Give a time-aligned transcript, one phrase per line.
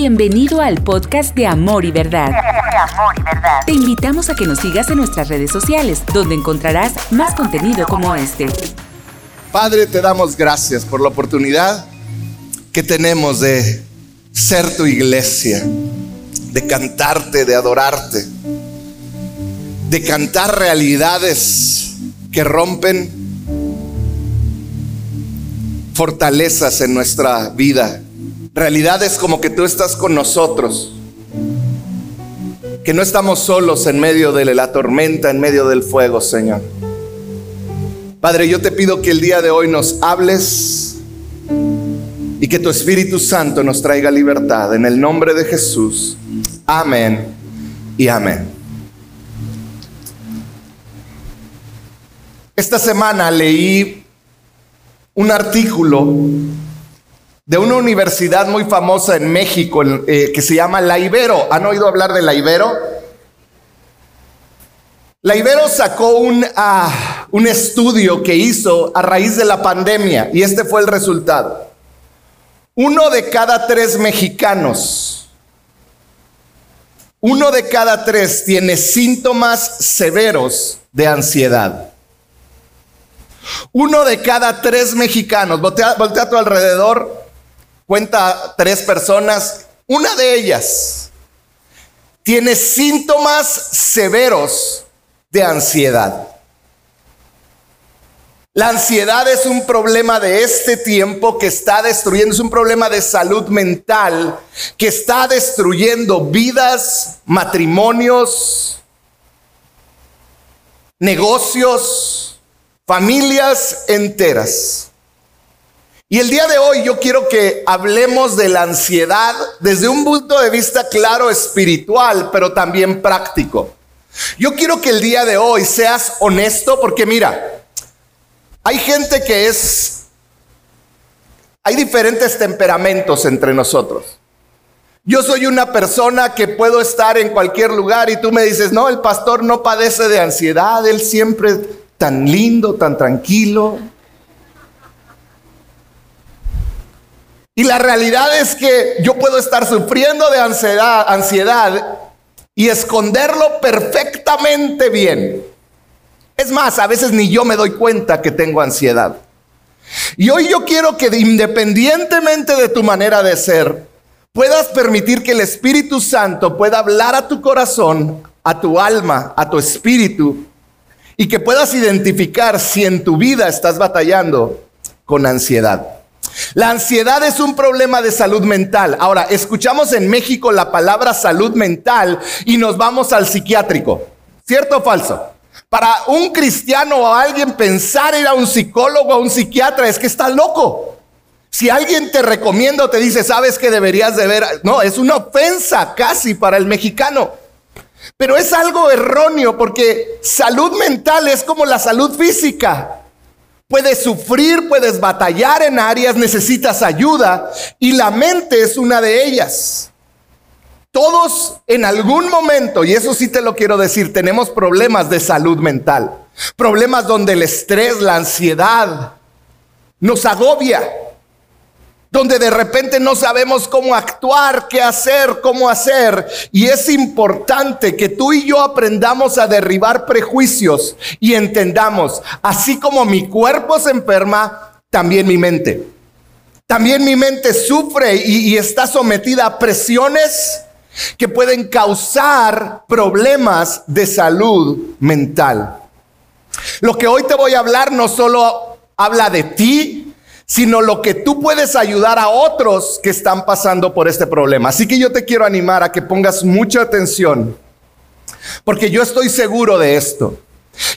[0.00, 2.30] Bienvenido al podcast de Amor y Verdad.
[3.66, 8.14] Te invitamos a que nos sigas en nuestras redes sociales, donde encontrarás más contenido como
[8.14, 8.46] este.
[9.50, 11.84] Padre, te damos gracias por la oportunidad
[12.70, 13.82] que tenemos de
[14.30, 18.24] ser tu iglesia, de cantarte, de adorarte,
[19.90, 21.94] de cantar realidades
[22.30, 23.10] que rompen
[25.92, 28.00] fortalezas en nuestra vida.
[28.58, 30.92] Realidades como que tú estás con nosotros,
[32.84, 36.60] que no estamos solos en medio de la tormenta, en medio del fuego, Señor.
[38.20, 40.96] Padre, yo te pido que el día de hoy nos hables
[42.40, 44.74] y que tu Espíritu Santo nos traiga libertad.
[44.74, 46.16] En el nombre de Jesús.
[46.66, 47.28] Amén
[47.96, 48.44] y amén.
[52.56, 54.02] Esta semana leí
[55.14, 56.12] un artículo
[57.48, 61.50] de una universidad muy famosa en México eh, que se llama La Ibero.
[61.50, 62.70] ¿Han oído hablar de La Ibero?
[65.22, 70.42] La Ibero sacó un, ah, un estudio que hizo a raíz de la pandemia y
[70.42, 71.70] este fue el resultado.
[72.74, 75.30] Uno de cada tres mexicanos,
[77.18, 81.94] uno de cada tres tiene síntomas severos de ansiedad.
[83.72, 87.27] Uno de cada tres mexicanos, voltea, voltea a tu alrededor,
[87.88, 91.08] cuenta tres personas, una de ellas
[92.22, 94.84] tiene síntomas severos
[95.30, 96.28] de ansiedad.
[98.52, 103.00] La ansiedad es un problema de este tiempo que está destruyendo, es un problema de
[103.00, 104.38] salud mental
[104.76, 108.82] que está destruyendo vidas, matrimonios,
[110.98, 112.38] negocios,
[112.86, 114.87] familias enteras.
[116.10, 120.40] Y el día de hoy yo quiero que hablemos de la ansiedad desde un punto
[120.40, 123.74] de vista claro espiritual, pero también práctico.
[124.38, 127.62] Yo quiero que el día de hoy seas honesto porque mira,
[128.62, 130.04] hay gente que es,
[131.62, 134.18] hay diferentes temperamentos entre nosotros.
[135.04, 138.88] Yo soy una persona que puedo estar en cualquier lugar y tú me dices, no,
[138.88, 141.54] el pastor no padece de ansiedad, él siempre
[141.98, 143.78] tan lindo, tan tranquilo.
[147.58, 151.98] Y la realidad es que yo puedo estar sufriendo de ansiedad,
[152.54, 155.42] y esconderlo perfectamente bien.
[156.36, 159.16] Es más, a veces ni yo me doy cuenta que tengo ansiedad.
[160.16, 163.88] Y hoy yo quiero que independientemente de tu manera de ser,
[164.32, 169.50] puedas permitir que el Espíritu Santo pueda hablar a tu corazón, a tu alma, a
[169.50, 170.46] tu espíritu,
[171.16, 174.62] y que puedas identificar si en tu vida estás batallando
[175.04, 175.97] con ansiedad.
[176.54, 178.96] La ansiedad es un problema de salud mental.
[179.00, 184.02] Ahora, escuchamos en México la palabra salud mental y nos vamos al psiquiátrico.
[184.46, 185.22] ¿Cierto o falso?
[185.68, 190.06] Para un cristiano o alguien pensar ir a un psicólogo o un psiquiatra es que
[190.06, 190.96] está loco.
[191.50, 195.16] Si alguien te recomienda o te dice, sabes que deberías de ver, no, es una
[195.16, 197.32] ofensa casi para el mexicano.
[198.16, 203.02] Pero es algo erróneo porque salud mental es como la salud física.
[203.68, 209.90] Puedes sufrir, puedes batallar en áreas, necesitas ayuda y la mente es una de ellas.
[210.90, 215.58] Todos en algún momento, y eso sí te lo quiero decir, tenemos problemas de salud
[215.58, 216.16] mental.
[216.56, 219.12] Problemas donde el estrés, la ansiedad
[220.00, 220.80] nos agobia
[222.10, 226.26] donde de repente no sabemos cómo actuar, qué hacer, cómo hacer.
[226.52, 233.04] Y es importante que tú y yo aprendamos a derribar prejuicios y entendamos, así como
[233.04, 235.86] mi cuerpo se enferma, también mi mente.
[236.66, 240.60] También mi mente sufre y, está sometida a presiones
[241.16, 245.78] que pueden causar problemas de salud mental.
[246.80, 250.07] Lo que hoy te voy a hablar no solo habla de ti,
[250.48, 254.70] sino lo que tú puedes ayudar a otros que están pasando por este problema.
[254.70, 257.54] Así que yo te quiero animar a que pongas mucha atención,
[258.64, 260.38] porque yo estoy seguro de esto,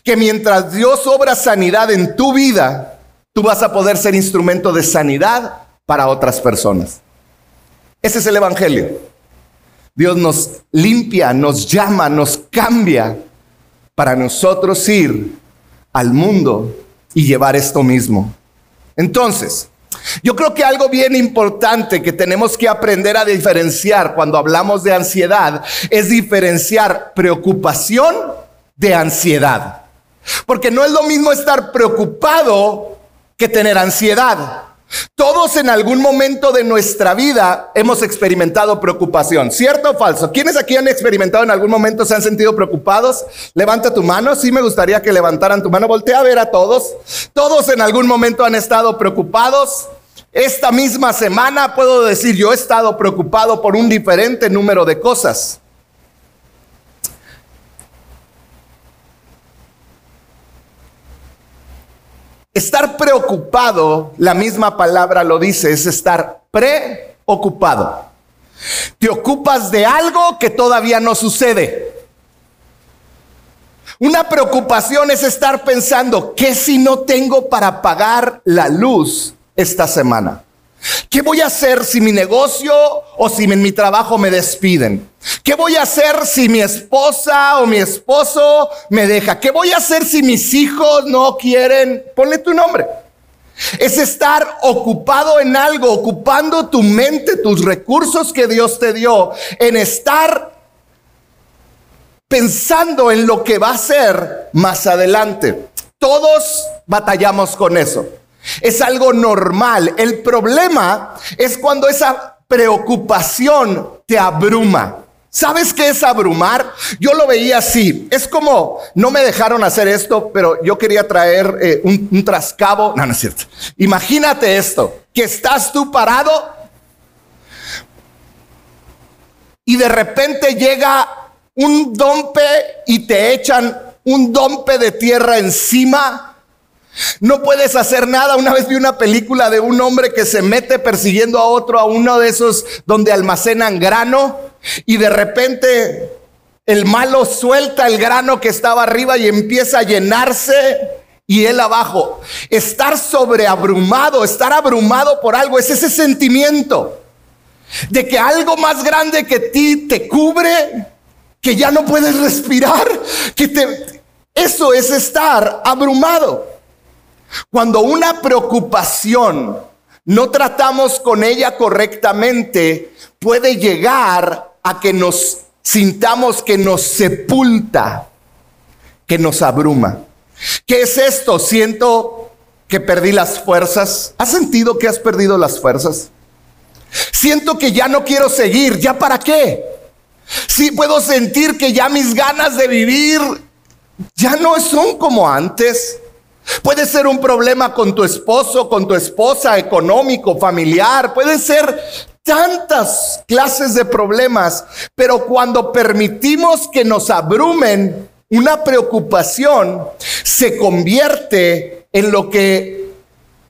[0.03, 2.99] que mientras Dios obra sanidad en tu vida,
[3.33, 7.01] tú vas a poder ser instrumento de sanidad para otras personas.
[8.01, 9.01] Ese es el Evangelio.
[9.93, 13.17] Dios nos limpia, nos llama, nos cambia
[13.95, 15.35] para nosotros ir
[15.91, 16.73] al mundo
[17.13, 18.33] y llevar esto mismo.
[19.01, 19.67] Entonces,
[20.21, 24.93] yo creo que algo bien importante que tenemos que aprender a diferenciar cuando hablamos de
[24.93, 28.15] ansiedad es diferenciar preocupación
[28.75, 29.81] de ansiedad.
[30.45, 32.99] Porque no es lo mismo estar preocupado
[33.35, 34.65] que tener ansiedad.
[35.15, 40.31] Todos en algún momento de nuestra vida hemos experimentado preocupación, ¿cierto o falso?
[40.31, 43.25] ¿Quiénes aquí han experimentado en algún momento, se han sentido preocupados?
[43.53, 46.93] Levanta tu mano, sí me gustaría que levantaran tu mano, voltea a ver a todos.
[47.33, 49.87] Todos en algún momento han estado preocupados.
[50.31, 55.59] Esta misma semana puedo decir, yo he estado preocupado por un diferente número de cosas.
[62.53, 68.05] Estar preocupado, la misma palabra lo dice, es estar preocupado.
[68.99, 71.93] Te ocupas de algo que todavía no sucede.
[73.99, 80.43] Una preocupación es estar pensando, ¿qué si no tengo para pagar la luz esta semana?
[81.09, 82.73] ¿Qué voy a hacer si mi negocio
[83.17, 85.10] o si en mi trabajo me despiden?
[85.43, 89.39] ¿Qué voy a hacer si mi esposa o mi esposo me deja?
[89.39, 92.03] ¿Qué voy a hacer si mis hijos no quieren?
[92.15, 92.87] Ponle tu nombre.
[93.77, 99.77] Es estar ocupado en algo, ocupando tu mente, tus recursos que Dios te dio, en
[99.77, 100.51] estar
[102.27, 105.69] pensando en lo que va a ser más adelante.
[105.99, 108.07] Todos batallamos con eso.
[108.61, 109.93] Es algo normal.
[109.97, 115.00] El problema es cuando esa preocupación te abruma.
[115.33, 116.73] ¿Sabes qué es abrumar?
[116.99, 118.05] Yo lo veía así.
[118.11, 122.93] Es como, no me dejaron hacer esto, pero yo quería traer eh, un, un trascabo.
[122.97, 123.45] No, no es cierto.
[123.77, 126.53] Imagínate esto, que estás tú parado
[129.63, 131.07] y de repente llega
[131.55, 132.41] un dompe
[132.85, 136.30] y te echan un dompe de tierra encima
[137.19, 138.35] no puedes hacer nada.
[138.35, 141.85] Una vez vi una película de un hombre que se mete persiguiendo a otro a
[141.85, 144.39] uno de esos donde almacenan grano
[144.85, 146.09] y de repente
[146.65, 150.53] el malo suelta el grano que estaba arriba y empieza a llenarse
[151.25, 152.21] y él abajo.
[152.49, 157.01] Estar sobreabrumado, estar abrumado por algo, es ese sentimiento
[157.89, 160.87] de que algo más grande que ti te cubre,
[161.39, 162.87] que ya no puedes respirar,
[163.35, 164.01] que te...
[164.33, 166.50] Eso es estar abrumado.
[167.49, 169.57] Cuando una preocupación
[170.05, 178.09] no tratamos con ella correctamente, puede llegar a que nos sintamos que nos sepulta,
[179.05, 179.99] que nos abruma.
[180.65, 181.39] ¿Qué es esto?
[181.39, 182.31] Siento
[182.67, 184.13] que perdí las fuerzas.
[184.17, 186.09] ¿Has sentido que has perdido las fuerzas?
[187.11, 188.79] Siento que ya no quiero seguir.
[188.79, 189.63] ¿Ya para qué?
[190.47, 193.21] Sí puedo sentir que ya mis ganas de vivir
[194.15, 195.99] ya no son como antes.
[196.61, 201.13] Puede ser un problema con tu esposo, con tu esposa, económico, familiar.
[201.13, 201.81] Puede ser
[202.23, 204.63] tantas clases de problemas.
[204.95, 212.91] Pero cuando permitimos que nos abrumen, una preocupación se convierte en lo que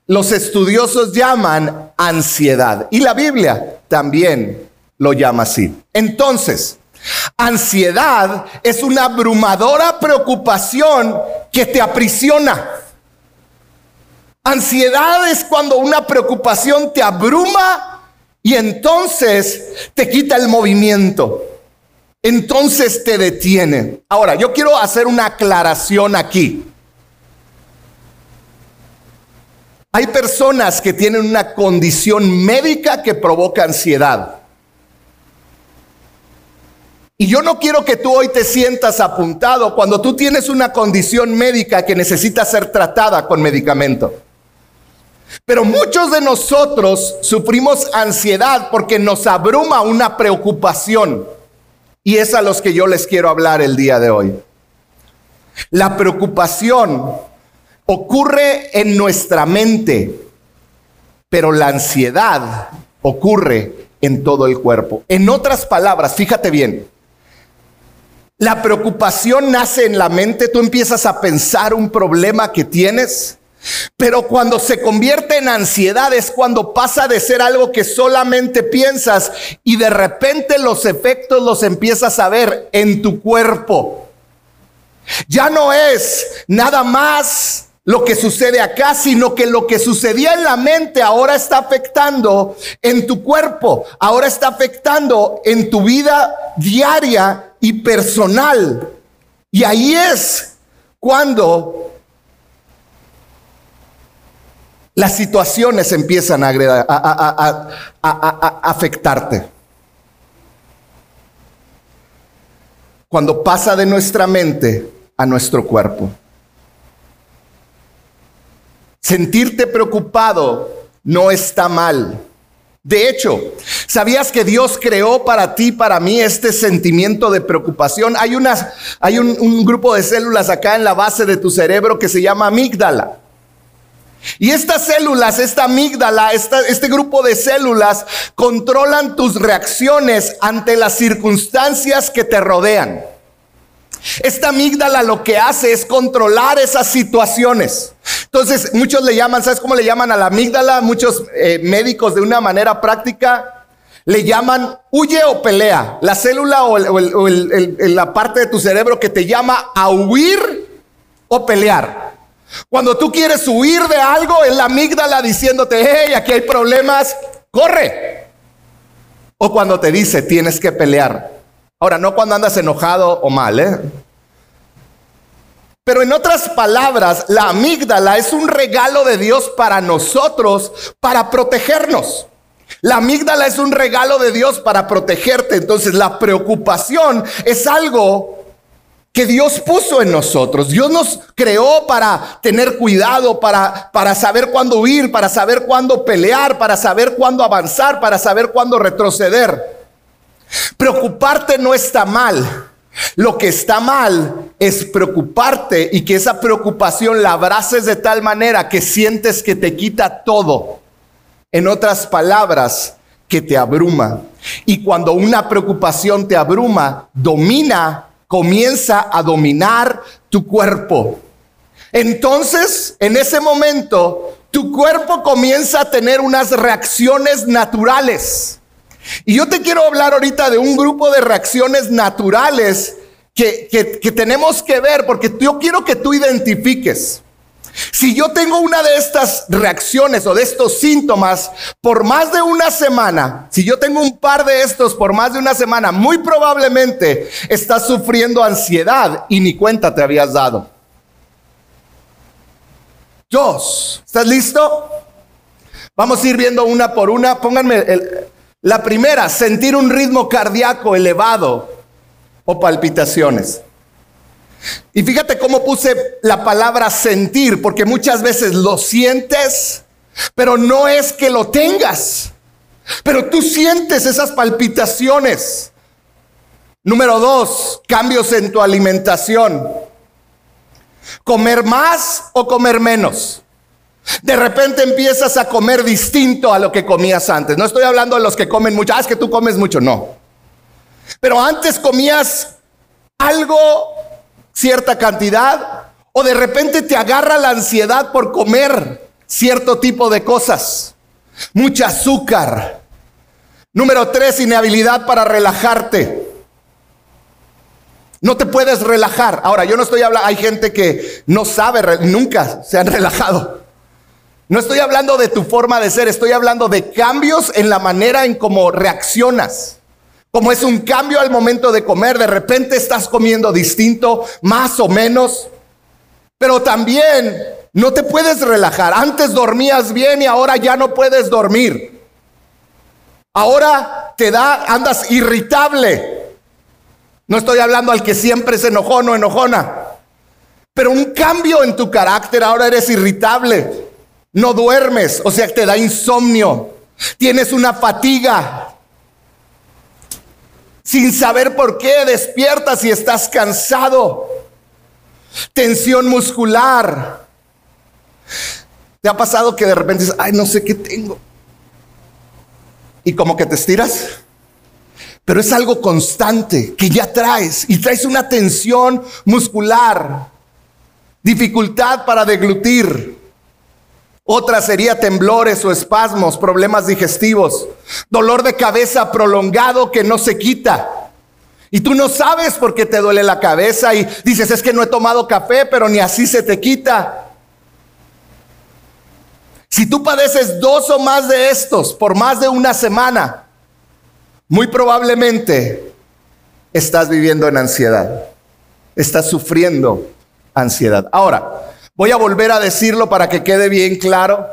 [0.07, 2.87] los estudiosos llaman ansiedad.
[2.91, 5.73] Y la Biblia también lo llama así.
[5.93, 6.79] Entonces,
[7.37, 11.17] ansiedad es una abrumadora preocupación
[11.51, 12.69] que te aprisiona.
[14.43, 18.09] Ansiedad es cuando una preocupación te abruma
[18.41, 21.43] y entonces te quita el movimiento.
[22.23, 24.01] Entonces te detiene.
[24.09, 26.65] Ahora, yo quiero hacer una aclaración aquí.
[29.91, 34.37] Hay personas que tienen una condición médica que provoca ansiedad.
[37.17, 41.35] Y yo no quiero que tú hoy te sientas apuntado cuando tú tienes una condición
[41.35, 44.11] médica que necesita ser tratada con medicamento.
[45.45, 51.25] Pero muchos de nosotros sufrimos ansiedad porque nos abruma una preocupación.
[52.03, 54.33] Y es a los que yo les quiero hablar el día de hoy.
[55.69, 57.11] La preocupación
[57.85, 60.19] ocurre en nuestra mente,
[61.29, 62.69] pero la ansiedad
[63.01, 65.03] ocurre en todo el cuerpo.
[65.07, 66.87] En otras palabras, fíjate bien,
[68.37, 73.37] la preocupación nace en la mente, tú empiezas a pensar un problema que tienes
[73.97, 79.31] pero cuando se convierte en ansiedad es cuando pasa de ser algo que solamente piensas
[79.63, 84.09] y de repente los efectos los empiezas a ver en tu cuerpo.
[85.27, 90.43] Ya no es nada más lo que sucede acá, sino que lo que sucedía en
[90.43, 97.53] la mente ahora está afectando en tu cuerpo, ahora está afectando en tu vida diaria
[97.59, 98.87] y personal.
[99.51, 100.53] Y ahí es
[100.99, 101.90] cuando
[104.95, 107.69] las situaciones empiezan a,
[108.61, 109.47] afectarte.
[113.07, 116.09] Cuando pasa de nuestra mente a nuestro cuerpo.
[119.01, 122.19] Sentirte preocupado no está mal.
[122.83, 123.39] De hecho,
[123.87, 128.15] ¿sabías que Dios creó para ti, para mí, este sentimiento de preocupación?
[128.17, 128.67] Hay, unas,
[128.99, 132.21] hay un, un grupo de células acá en la base de tu cerebro que se
[132.21, 133.21] llama amígdala.
[134.39, 142.09] Y estas células, esta amígdala, este grupo de células controlan tus reacciones ante las circunstancias
[142.09, 143.03] que te rodean.
[144.23, 147.93] Esta amígdala lo que hace es controlar esas situaciones.
[148.25, 150.81] Entonces, muchos le llaman, ¿sabes cómo le llaman a la amígdala?
[150.81, 153.65] Muchos eh, médicos de una manera práctica
[154.05, 155.99] le llaman huye o pelea.
[156.01, 160.81] La célula o, la parte de tu cerebro que te llama a huir
[161.27, 162.10] o pelear.
[162.69, 167.15] Cuando tú quieres huir de algo, es la amígdala diciéndote, hey, aquí hay problemas,
[167.49, 168.27] corre.
[169.37, 171.31] O cuando te dice, tienes que pelear.
[171.79, 173.79] Ahora, no cuando andas enojado o mal, ¿eh?
[175.83, 182.27] Pero en otras palabras, la amígdala es un regalo de Dios para nosotros, para protegernos.
[182.81, 185.55] La amígdala es un regalo de Dios para protegerte.
[185.55, 188.40] Entonces la preocupación es algo
[189.11, 190.69] que Dios puso en nosotros.
[190.69, 196.57] Dios nos creó para tener cuidado, para, para saber cuándo huir, para saber cuándo pelear,
[196.57, 199.81] para saber cuándo avanzar, para saber cuándo retroceder.
[200.77, 202.69] Preocuparte no está mal.
[203.15, 208.67] Lo que está mal es preocuparte y que esa preocupación la abraces de tal manera
[208.67, 210.79] que sientes que te quita todo.
[211.51, 212.95] En otras palabras,
[213.27, 214.21] que te abruma.
[214.65, 221.19] Y cuando una preocupación te abruma, domina, comienza a dominar tu cuerpo.
[221.91, 228.61] Entonces, en ese momento, tu cuerpo comienza a tener unas reacciones naturales.
[229.25, 232.95] Y yo te quiero hablar ahorita de un grupo de reacciones naturales
[233.35, 233.67] que,
[234.15, 237.21] tenemos que ver, porque yo quiero que tú identifiques.
[237.91, 242.69] Si yo tengo una de estas reacciones o de estos síntomas por más de una
[242.71, 247.29] semana, si yo tengo un par de estos por más de una semana, muy probablemente
[247.49, 250.69] estás sufriendo ansiedad y ni cuenta te habías dado.
[253.29, 254.89] Dos, ¿estás listo?
[255.95, 257.39] Vamos a ir viendo una por una.
[257.39, 257.85] Pónganme
[258.61, 261.69] la primera, sentir un ritmo cardíaco elevado
[262.45, 263.61] o palpitaciones.
[264.93, 269.83] Y fíjate cómo puse la palabra sentir, porque muchas veces lo sientes,
[270.35, 272.31] pero no es que lo tengas.
[273.03, 275.71] Pero tú sientes esas palpitaciones.
[276.83, 279.67] Número dos, cambios en tu alimentación.
[281.23, 283.41] Comer más o comer menos.
[284.23, 287.57] De repente empiezas a comer distinto a lo que comías antes.
[287.57, 288.93] No estoy hablando de los que comen mucho.
[288.95, 289.79] Ah, es que tú comes mucho.
[289.79, 290.09] No.
[291.19, 292.55] Pero antes comías
[293.19, 293.57] algo,
[294.53, 300.95] cierta cantidad, o de repente te agarra la ansiedad por comer cierto tipo de cosas.
[301.53, 302.81] Mucha azúcar.
[303.73, 306.29] Número tres, inhabilidad para relajarte.
[308.19, 309.41] No te puedes relajar.
[309.43, 313.61] Ahora, yo no estoy hablando, hay gente que no sabe, nunca se han relajado.
[314.47, 318.25] No estoy hablando de tu forma de ser, estoy hablando de cambios en la manera
[318.25, 319.77] en cómo reaccionas.
[320.31, 324.87] Como es un cambio al momento de comer, de repente estás comiendo distinto, más o
[324.87, 325.49] menos.
[326.37, 327.37] Pero también
[327.73, 328.93] no te puedes relajar.
[328.93, 332.01] Antes dormías bien y ahora ya no puedes dormir.
[333.33, 336.21] Ahora te da, andas irritable.
[337.27, 339.73] No estoy hablando al que siempre se enojó o enojona.
[340.73, 343.89] Pero un cambio en tu carácter, ahora eres irritable.
[344.33, 346.69] No duermes, o sea, te da insomnio.
[347.17, 348.60] Tienes una fatiga.
[350.91, 354.27] Sin saber por qué despiertas y estás cansado.
[355.53, 357.25] Tensión muscular.
[358.99, 361.17] ¿Te ha pasado que de repente dices, ay, no sé qué tengo?
[363.05, 364.09] Y como que te estiras.
[365.23, 370.27] Pero es algo constante que ya traes y traes una tensión muscular,
[371.23, 373.17] dificultad para deglutir,
[374.33, 377.67] otra sería temblores o espasmos, problemas digestivos,
[378.09, 381.09] dolor de cabeza prolongado que no se quita.
[381.69, 384.83] Y tú no sabes por qué te duele la cabeza y dices, es que no
[384.83, 387.27] he tomado café, pero ni así se te quita.
[389.69, 393.43] Si tú padeces dos o más de estos por más de una semana,
[394.47, 395.93] muy probablemente
[396.73, 398.25] estás viviendo en ansiedad.
[398.95, 400.09] Estás sufriendo
[400.53, 401.07] ansiedad.
[401.13, 401.70] Ahora,
[402.01, 404.49] Voy a volver a decirlo para que quede bien claro.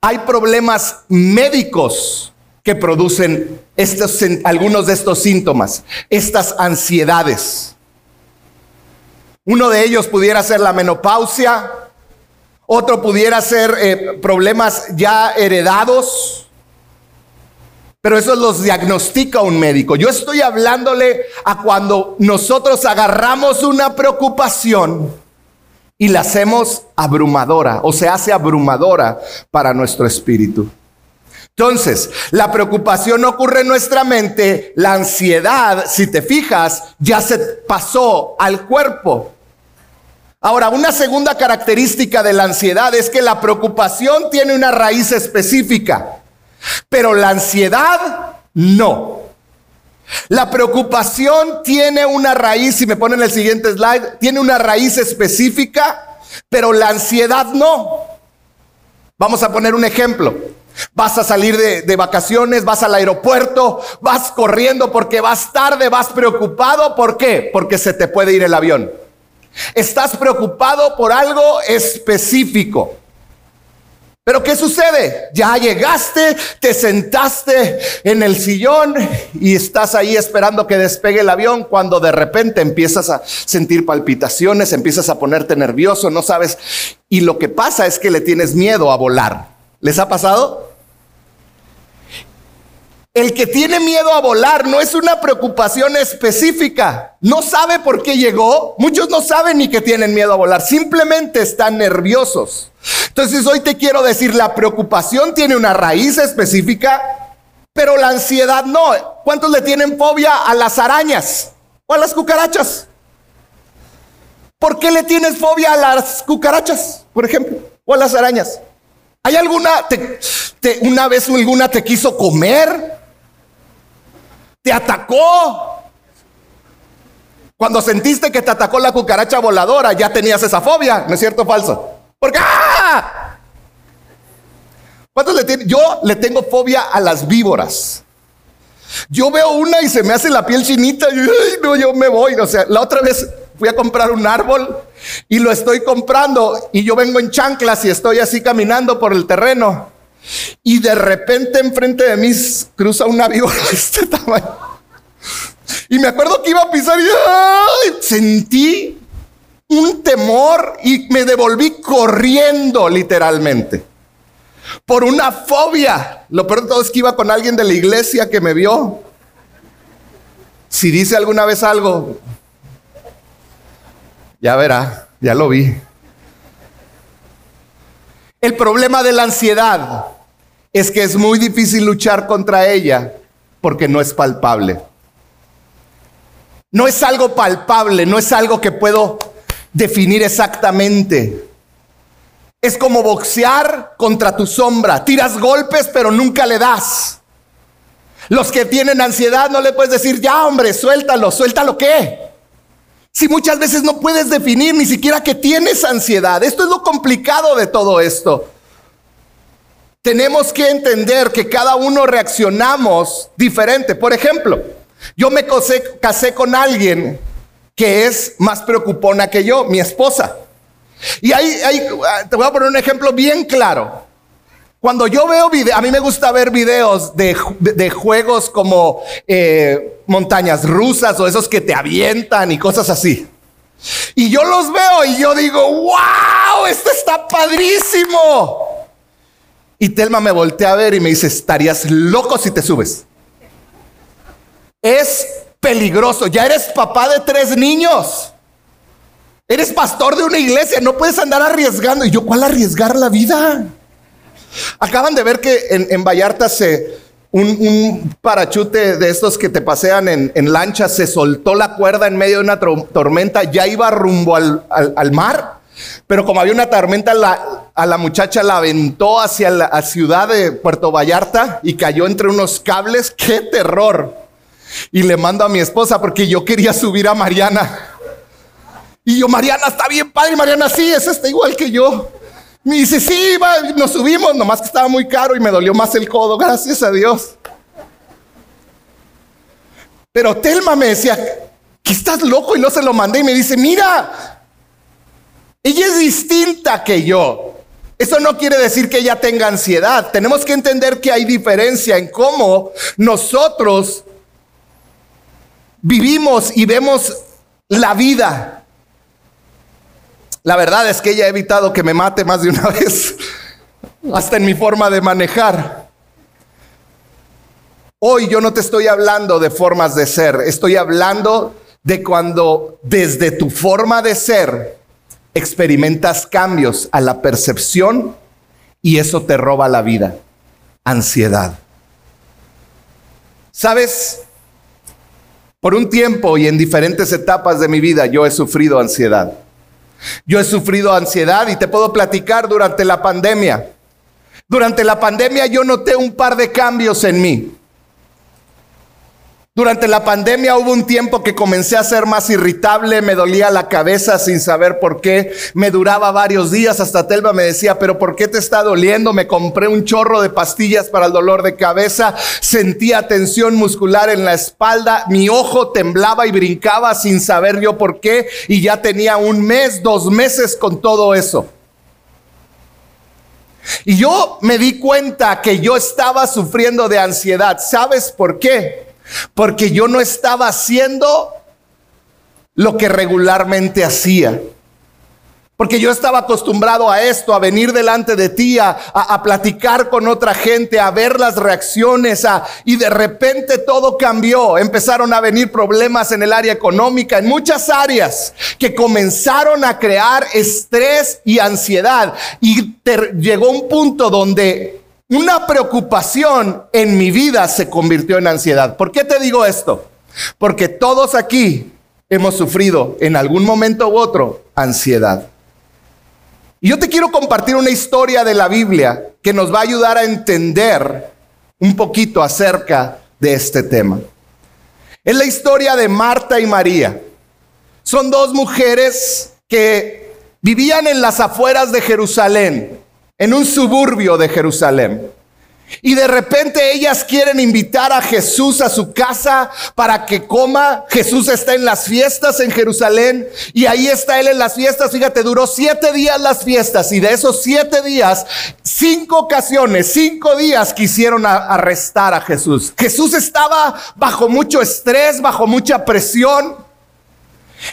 [0.00, 2.32] Hay problemas médicos
[2.64, 7.76] que producen estos, algunos de estos síntomas, estas ansiedades.
[9.44, 11.70] Uno de ellos pudiera ser la menopausia,
[12.66, 16.48] Otro pudiera ser eh, problemas ya heredados.
[18.00, 19.94] Pero eso los diagnostica un médico.
[19.94, 25.27] Yo estoy hablándole a cuando nosotros agarramos una preocupación
[25.98, 29.18] y la hacemos abrumadora o se hace abrumadora
[29.50, 30.70] para nuestro espíritu.
[31.56, 38.36] Entonces, la preocupación ocurre en nuestra mente, la ansiedad, si te fijas, ya se pasó
[38.38, 39.32] al cuerpo.
[40.40, 46.20] Ahora, una segunda característica de la ansiedad es que la preocupación tiene una raíz específica,
[46.88, 49.27] pero la ansiedad no.
[50.28, 56.18] La preocupación tiene una raíz, si me ponen el siguiente slide, tiene una raíz específica,
[56.48, 58.06] pero la ansiedad no.
[59.18, 60.34] Vamos a poner un ejemplo.
[60.94, 66.94] Vas a salir de, vacaciones, vas al aeropuerto, vas corriendo porque vas tarde, vas preocupado.
[66.94, 67.50] ¿Por qué?
[67.52, 68.90] Porque se te puede ir el avión.
[69.74, 72.94] Estás preocupado por algo específico.
[74.28, 75.30] Pero ¿qué sucede?
[75.32, 78.94] Ya llegaste, te sentaste en el sillón
[79.40, 84.74] y estás ahí esperando que despegue el avión cuando de repente empiezas a sentir palpitaciones,
[84.74, 86.58] empiezas a ponerte nervioso, no sabes.
[87.08, 89.48] Y lo que pasa es que le tienes miedo a volar.
[89.80, 90.74] ¿Les ha pasado?
[93.14, 97.16] El que tiene miedo a volar no es una preocupación específica.
[97.22, 98.74] No sabe por qué llegó.
[98.76, 100.60] Muchos no saben ni que tienen miedo a volar.
[100.60, 102.70] Simplemente están nerviosos.
[103.08, 107.34] Entonces hoy te quiero decir, la preocupación tiene una raíz específica,
[107.72, 108.92] pero la ansiedad no.
[109.24, 111.52] ¿Cuántos le tienen fobia a las arañas
[111.86, 112.86] o a las cucarachas?
[114.58, 118.60] ¿Por qué le tienes fobia a las cucarachas, por ejemplo, o a las arañas?
[119.22, 119.70] ¿Hay alguna,
[120.82, 122.98] una vez alguna te quiso comer?
[124.68, 125.82] te atacó.
[127.56, 131.42] Cuando sentiste que te atacó la cucaracha voladora, ya tenías esa fobia, ¿no es cierto
[131.42, 131.90] o falso?
[132.18, 132.67] Porque ¡ah!
[135.12, 135.66] ¿Cuántos le tienen?
[135.68, 138.04] Yo le tengo fobia a las víboras.
[139.08, 141.16] Yo veo una y se me hace la piel chinita y
[141.62, 142.34] no, yo me voy.
[142.34, 144.76] O sea, la otra vez fui a comprar un árbol
[145.28, 149.26] y lo estoy comprando y yo vengo en chanclas y estoy así caminando por el
[149.26, 149.90] terreno.
[150.62, 152.32] Y de repente enfrente de mí
[152.76, 154.56] cruza una víbora de este tamaño.
[155.88, 158.98] Y me acuerdo que iba a pisar y sentí
[159.68, 163.84] un temor y me devolví corriendo literalmente.
[164.84, 166.24] Por una fobia.
[166.30, 169.00] Lo peor de todo es que iba con alguien de la iglesia que me vio.
[170.68, 172.18] Si dice alguna vez algo,
[174.40, 175.74] ya verá, ya lo vi.
[178.40, 180.06] El problema de la ansiedad
[180.72, 183.14] es que es muy difícil luchar contra ella
[183.60, 184.80] porque no es palpable.
[186.70, 189.18] No es algo palpable, no es algo que puedo
[189.72, 191.48] definir exactamente.
[192.60, 195.04] Es como boxear contra tu sombra.
[195.04, 197.20] Tiras golpes pero nunca le das.
[198.28, 202.18] Los que tienen ansiedad no le puedes decir, ya hombre, suéltalo, suéltalo qué.
[203.12, 206.42] Si muchas veces no puedes definir ni siquiera que tienes ansiedad.
[206.42, 208.48] Esto es lo complicado de todo esto.
[210.02, 213.94] Tenemos que entender que cada uno reaccionamos diferente.
[213.94, 214.62] Por ejemplo,
[215.16, 215.46] yo me
[216.00, 217.18] casé, con alguien
[217.78, 220.36] que es más preocupona que yo, mi esposa.
[221.20, 221.86] Y ahí,
[222.28, 224.02] te voy a poner un ejemplo bien claro.
[224.80, 227.34] Cuando yo veo videos, a mí me gusta ver videos de,
[227.90, 233.28] juegos como eh, montañas rusas o esos que te avientan y cosas así.
[234.16, 238.88] Y yo los veo y yo digo, wow, esto está padrísimo.
[239.78, 243.04] Y Telma me voltea a ver y me dice, estarías loco si te subes.
[244.82, 245.26] Es
[245.60, 246.26] peligroso.
[246.26, 248.32] Ya eres papá de tres niños.
[249.46, 250.80] Eres pastor de una iglesia.
[250.80, 252.04] No puedes andar arriesgando.
[252.04, 253.64] Y yo, ¿cuál arriesgar la vida?
[254.78, 256.98] Acaban de ver que en, Vallarta se,
[257.30, 262.36] un, parachute de estos que te pasean en, lancha se soltó la cuerda en medio
[262.36, 265.58] de una tormenta, ya iba rumbo al, mar,
[266.06, 267.12] pero como había una tormenta,
[267.74, 272.60] a la muchacha la aventó hacia la ciudad de Puerto Vallarta y cayó entre unos
[272.60, 273.10] cables.
[273.10, 274.27] ¡Qué terror!
[274.92, 277.96] Y le mando a mi esposa porque yo quería subir a Mariana.
[279.04, 282.10] Y yo, Mariana, está bien padre, Mariana, sí, es está igual que yo.
[282.62, 283.38] Me dice, sí,
[283.76, 286.90] nos subimos, nomás que estaba muy caro y me dolió más el codo, gracias a
[286.90, 287.36] Dios.
[290.12, 291.16] Pero Telma me decía,
[291.82, 294.42] que estás loco y no se lo mandé y me dice, mira,
[295.62, 297.54] ella es distinta que yo.
[297.96, 300.10] Eso no quiere decir que ella tenga ansiedad.
[300.12, 304.04] Tenemos que entender que hay diferencia en cómo nosotros
[305.82, 307.14] vivimos y vemos
[307.68, 308.64] la vida.
[310.42, 313.16] La verdad es que ella ha evitado que me mate más de una vez,
[314.12, 315.88] hasta en mi forma de manejar.
[318.00, 323.32] Hoy yo no te estoy hablando de formas de ser, estoy hablando de cuando desde
[323.32, 324.78] tu forma de ser
[325.34, 328.16] experimentas cambios a la percepción
[328.82, 330.16] y eso te roba la vida.
[330.84, 331.58] Ansiedad.
[333.50, 334.20] ¿Sabes?
[335.68, 339.34] Por un tiempo y en diferentes etapas de mi vida yo he sufrido ansiedad.
[340.24, 343.72] Yo he sufrido ansiedad y te puedo platicar durante la pandemia.
[344.48, 347.57] Durante la pandemia yo noté un par de cambios en mí.
[349.58, 353.66] Durante la pandemia hubo un tiempo que comencé a ser más irritable, me dolía la
[353.66, 358.14] cabeza sin saber por qué, me duraba varios días, hasta Telva me decía, pero ¿por
[358.14, 359.12] qué te está doliendo?
[359.12, 364.24] Me compré un chorro de pastillas para el dolor de cabeza, sentía tensión muscular en
[364.24, 369.16] la espalda, mi ojo temblaba y brincaba sin saber yo por qué, y ya tenía
[369.16, 371.48] un mes, dos meses con todo eso.
[373.84, 377.58] Y yo me di cuenta que yo estaba sufriendo de ansiedad.
[377.58, 378.87] ¿Sabes por qué?
[379.34, 381.34] Porque yo no estaba haciendo
[382.54, 384.40] lo que regularmente hacía.
[385.58, 390.32] Porque yo estaba acostumbrado a esto, a venir delante de ti, a, platicar con otra
[390.32, 392.24] gente, a ver las reacciones,
[392.64, 394.56] y de repente todo cambió.
[394.56, 400.24] Empezaron a venir problemas en el área económica, en muchas áreas, que comenzaron a crear
[400.32, 402.14] estrés y ansiedad.
[402.40, 402.76] Y
[403.18, 408.76] llegó un punto donde una preocupación en mi vida se convirtió en ansiedad.
[408.76, 409.88] ¿Por qué te digo esto?
[410.36, 411.72] Porque todos aquí
[412.10, 415.26] hemos sufrido en algún momento u otro ansiedad.
[416.60, 419.96] Y yo te quiero compartir una historia de la Biblia que nos va a ayudar
[419.96, 421.10] a entender
[421.58, 424.00] un poquito acerca de este tema.
[425.04, 427.00] Es la historia de Marta y María.
[427.82, 432.78] Son dos mujeres que vivían en las afueras de Jerusalén
[433.18, 435.10] en un suburbio de Jerusalén.
[435.82, 440.84] Y de repente ellas quieren invitar a Jesús a su casa para que coma.
[440.88, 444.90] Jesús está en las fiestas en Jerusalén y ahí está él en las fiestas.
[444.92, 448.24] Fíjate, duró siete días las fiestas y de esos siete días,
[448.62, 452.72] cinco ocasiones, cinco días quisieron arrestar a Jesús.
[452.78, 456.67] Jesús estaba bajo mucho estrés, bajo mucha presión.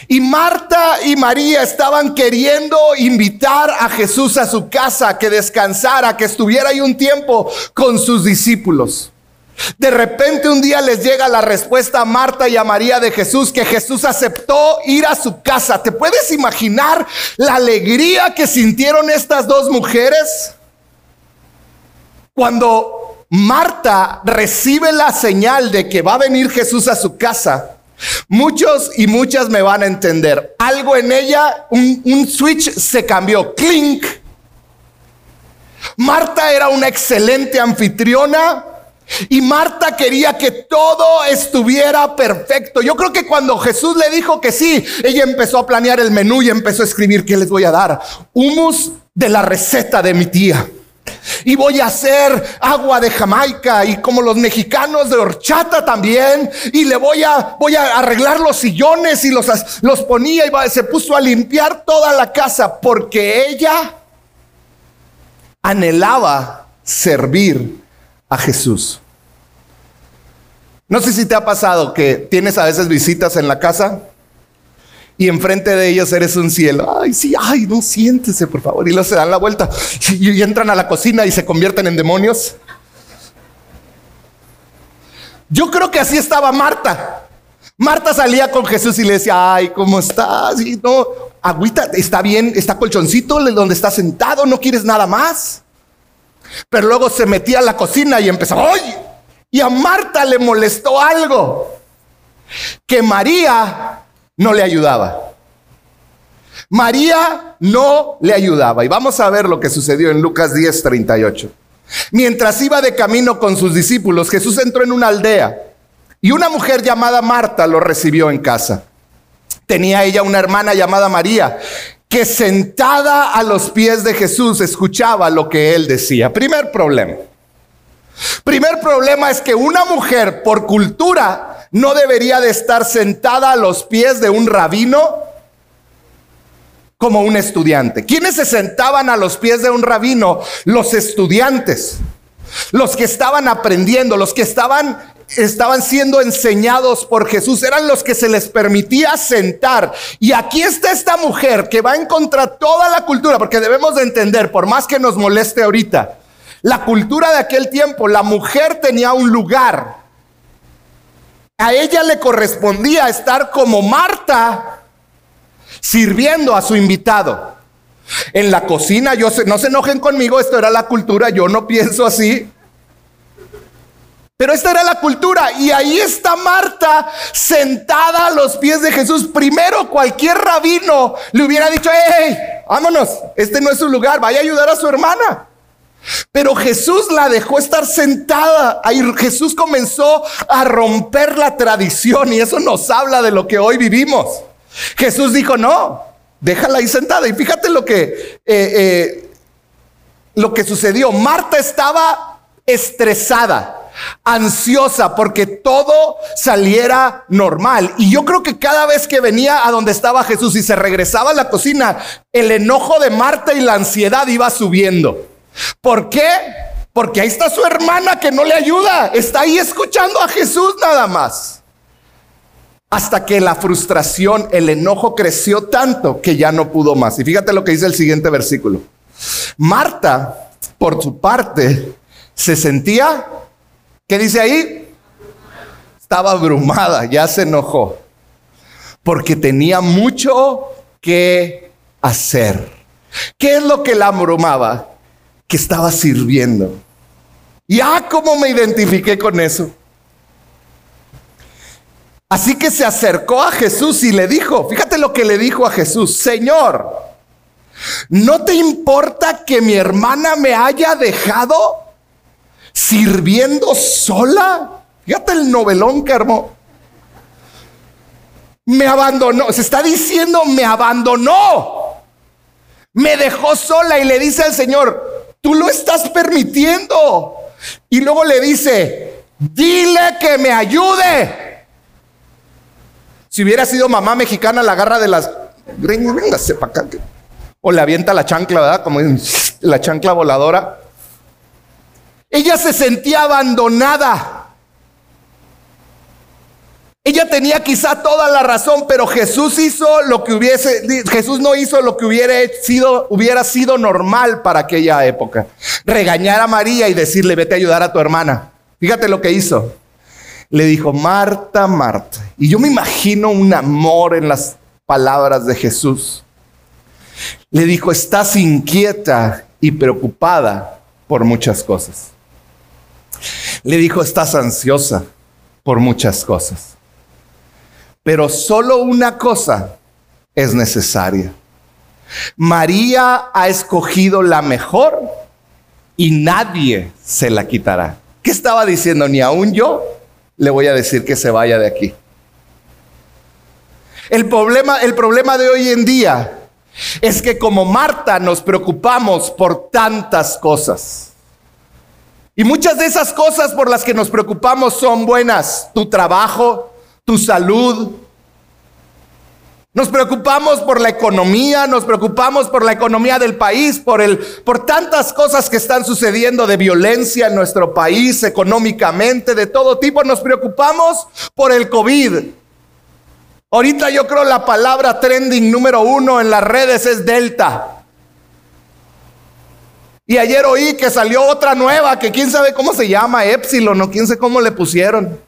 [0.08, 6.24] Y Marta y María estaban queriendo invitar a Jesús a su casa, que descansara, que
[6.24, 9.12] estuviera ahí un tiempo con sus discípulos.
[9.78, 13.52] De repente un día les llega la respuesta a Marta y a María de Jesús
[13.52, 15.82] que Jesús aceptó ir a su casa.
[15.82, 20.52] ¿Te puedes imaginar la alegría que sintieron estas dos mujeres?
[22.34, 27.75] Cuando Marta recibe la señal de que va a venir Jesús a su casa,
[28.28, 30.56] Muchos y muchas me van a entender.
[30.58, 33.54] Algo en ella, un, switch se cambió.
[33.54, 34.04] Clink.
[35.96, 38.64] Marta era una excelente anfitriona.
[39.28, 42.82] Y Marta quería que todo estuviera perfecto.
[42.82, 46.42] Yo creo que cuando Jesús le dijo que sí, ella empezó a planear el menú
[46.42, 48.00] y empezó a escribir qué les voy a dar.
[48.32, 50.66] Humus de la receta de mi tía
[51.44, 56.84] y voy a hacer agua de Jamaica y como los mexicanos de horchata también y
[56.84, 59.46] le voy a voy a arreglar los sillones y los
[59.82, 63.94] los ponía y se puso a limpiar toda la casa porque ella
[65.62, 67.82] anhelaba servir
[68.28, 69.00] a Jesús.
[70.88, 74.02] No sé si te ha pasado que tienes a veces visitas en la casa
[75.18, 77.00] y enfrente de ellos eres un cielo.
[77.00, 78.86] Ay, sí, ay, no siéntese, por favor.
[78.86, 79.68] Y luego se dan la vuelta
[80.10, 82.56] y, entran a la cocina y se convierten en demonios.
[85.48, 87.28] Yo creo que así estaba Marta.
[87.78, 90.60] Marta salía con Jesús y le decía, ay, ¿cómo estás?
[90.60, 91.06] Y no,
[91.42, 95.62] agüita, está bien, está colchoncito donde está sentado, no quieres nada más.
[96.68, 98.94] Pero luego se metía a la cocina y empezaba, ¡ay!
[99.50, 101.74] Y a Marta le molestó algo.
[102.86, 104.05] Que María
[104.36, 105.32] no le ayudaba.
[106.68, 108.84] María no le ayudaba.
[108.84, 111.50] Y vamos a ver lo que sucedió en Lucas 10, 38.
[112.12, 115.62] Mientras iba de camino con sus discípulos, Jesús entró en una aldea
[116.20, 118.84] y una mujer llamada Marta lo recibió en casa.
[119.66, 121.58] Tenía ella una hermana llamada María
[122.08, 126.32] que sentada a los pies de Jesús escuchaba lo que él decía.
[126.32, 127.14] Primer problema.
[128.44, 133.84] Primer problema es que una mujer por cultura no debería de estar sentada a los
[133.84, 135.22] pies de un rabino
[136.98, 138.04] como un estudiante.
[138.04, 140.40] ¿Quiénes se sentaban a los pies de un rabino?
[140.64, 141.98] Los estudiantes.
[142.70, 148.14] los que estaban aprendiendo, los que estaban estaban siendo enseñados por Jesús, eran los que
[148.14, 149.92] se les permitía sentar.
[150.20, 154.02] Y aquí está esta mujer que va en contra toda la cultura, porque debemos de
[154.02, 156.18] entender, por más que nos moleste ahorita,
[156.62, 160.05] la cultura de aquel tiempo, la mujer tenía un lugar.
[161.58, 164.80] A ella le correspondía estar como Marta
[165.80, 167.56] sirviendo a su invitado.
[168.34, 172.04] En la cocina, yo no se enojen conmigo, esto era la cultura, yo no pienso
[172.04, 172.52] así.
[174.36, 179.28] Pero esta era la cultura y ahí está Marta sentada a los pies de Jesús.
[179.32, 182.36] Primero cualquier rabino le hubiera dicho, hey,
[182.68, 185.48] vámonos, este no es su lugar, vaya a ayudar a su hermana.
[186.32, 188.80] Pero Jesús la dejó estar sentada.
[189.16, 194.26] Jesús comenzó a romper la tradición y eso nos habla de lo que hoy vivimos.
[194.96, 196.02] Jesús dijo, no,
[196.40, 197.26] déjala ahí sentada.
[197.28, 199.30] Y fíjate lo que, eh, eh,
[200.34, 201.12] lo que sucedió.
[201.12, 203.82] Marta estaba estresada
[204.24, 207.94] ansiosa porque todo saliera normal.
[207.96, 211.30] Y yo creo que cada vez que venía a donde estaba Jesús y se regresaba
[211.30, 211.98] a la cocina,
[212.32, 215.35] el enojo de Marta y la ansiedad iba subiendo.
[215.80, 216.28] ¿Por qué?
[216.92, 219.08] Porque ahí está su hermana que no le ayuda.
[219.08, 221.62] Está ahí escuchando a Jesús nada más.
[222.88, 227.18] Hasta que la frustración, el enojo creció tanto que ya no pudo más.
[227.18, 228.80] Y fíjate lo que dice el siguiente versículo.
[229.56, 231.94] Marta, por su parte,
[232.34, 233.26] se sentía
[234.08, 234.94] ¿Qué dice ahí?
[236.00, 237.98] Estaba abrumada, ya se enojó,
[239.02, 240.68] porque tenía mucho
[241.00, 242.70] que hacer.
[243.36, 244.90] ¿Qué es lo que la abrumaba?
[245.46, 246.74] Que estaba sirviendo.
[247.66, 249.70] Y ah, cómo me identifiqué con eso.
[252.28, 255.70] Así que se acercó a Jesús y le dijo, fíjate lo que le dijo a
[255.70, 256.90] Jesús, Señor,
[258.08, 261.86] ¿no te importa que mi hermana me haya dejado?
[262.76, 264.82] sirviendo sola.
[265.06, 266.54] Fíjate el novelón que armó.
[268.66, 269.50] Me abandonó.
[269.50, 271.94] Se está diciendo, me abandonó.
[272.92, 275.05] Me dejó sola y le dice al Señor,
[275.46, 277.36] tú lo estás permitiendo.
[277.88, 281.66] Y luego le dice, dile que me ayude.
[283.28, 285.30] Si hubiera sido mamá mexicana, la agarra de las...
[287.60, 288.82] O le avienta la chancla, ¿verdad?
[288.82, 288.98] Como
[289.60, 290.80] la chancla voladora.
[292.28, 294.45] Ella se sentía abandonada.
[297.06, 301.80] Ella tenía quizá toda la razón, pero Jesús hizo lo que hubiese, Jesús no hizo
[301.80, 305.46] lo que hubiera sido, hubiera sido normal para aquella época.
[305.84, 308.50] Regañar a María y decirle, vete a ayudar a tu hermana.
[308.80, 309.72] Fíjate lo que hizo.
[310.50, 312.18] Le dijo, Marta, Marta.
[312.36, 316.24] Y yo me imagino un amor en las palabras de Jesús.
[317.52, 322.08] Le dijo, estás inquieta y preocupada por muchas cosas.
[323.62, 325.04] Le dijo, estás ansiosa
[325.62, 326.75] por muchas cosas.
[328.06, 329.78] Pero solo una cosa
[330.32, 331.32] es necesaria.
[332.36, 335.10] María ha escogido la mejor
[335.96, 337.96] y nadie se la quitará.
[338.22, 339.08] ¿Qué estaba diciendo?
[339.08, 339.82] Ni aún yo
[340.36, 341.94] le voy a decir que se vaya de aquí.
[344.08, 346.38] El problema, el problema de hoy en día
[347.00, 351.10] es que como Marta nos preocupamos por tantas cosas.
[352.36, 355.70] Y muchas de esas cosas por las que nos preocupamos son buenas.
[355.74, 356.72] Tu trabajo,
[357.06, 357.92] tu salud.
[359.72, 364.66] Nos preocupamos por la economía, nos preocupamos por la economía del país, por, el, por
[364.66, 370.02] tantas cosas que están sucediendo de violencia en nuestro país, económicamente, de todo tipo.
[370.02, 372.24] Nos preocupamos por el COVID.
[373.52, 377.84] Ahorita yo creo la palabra trending número uno en las redes es Delta.
[380.08, 383.90] Y ayer oí que salió otra nueva, que quién sabe cómo se llama, Epsilon, o
[383.92, 385.24] quién sabe cómo le pusieron.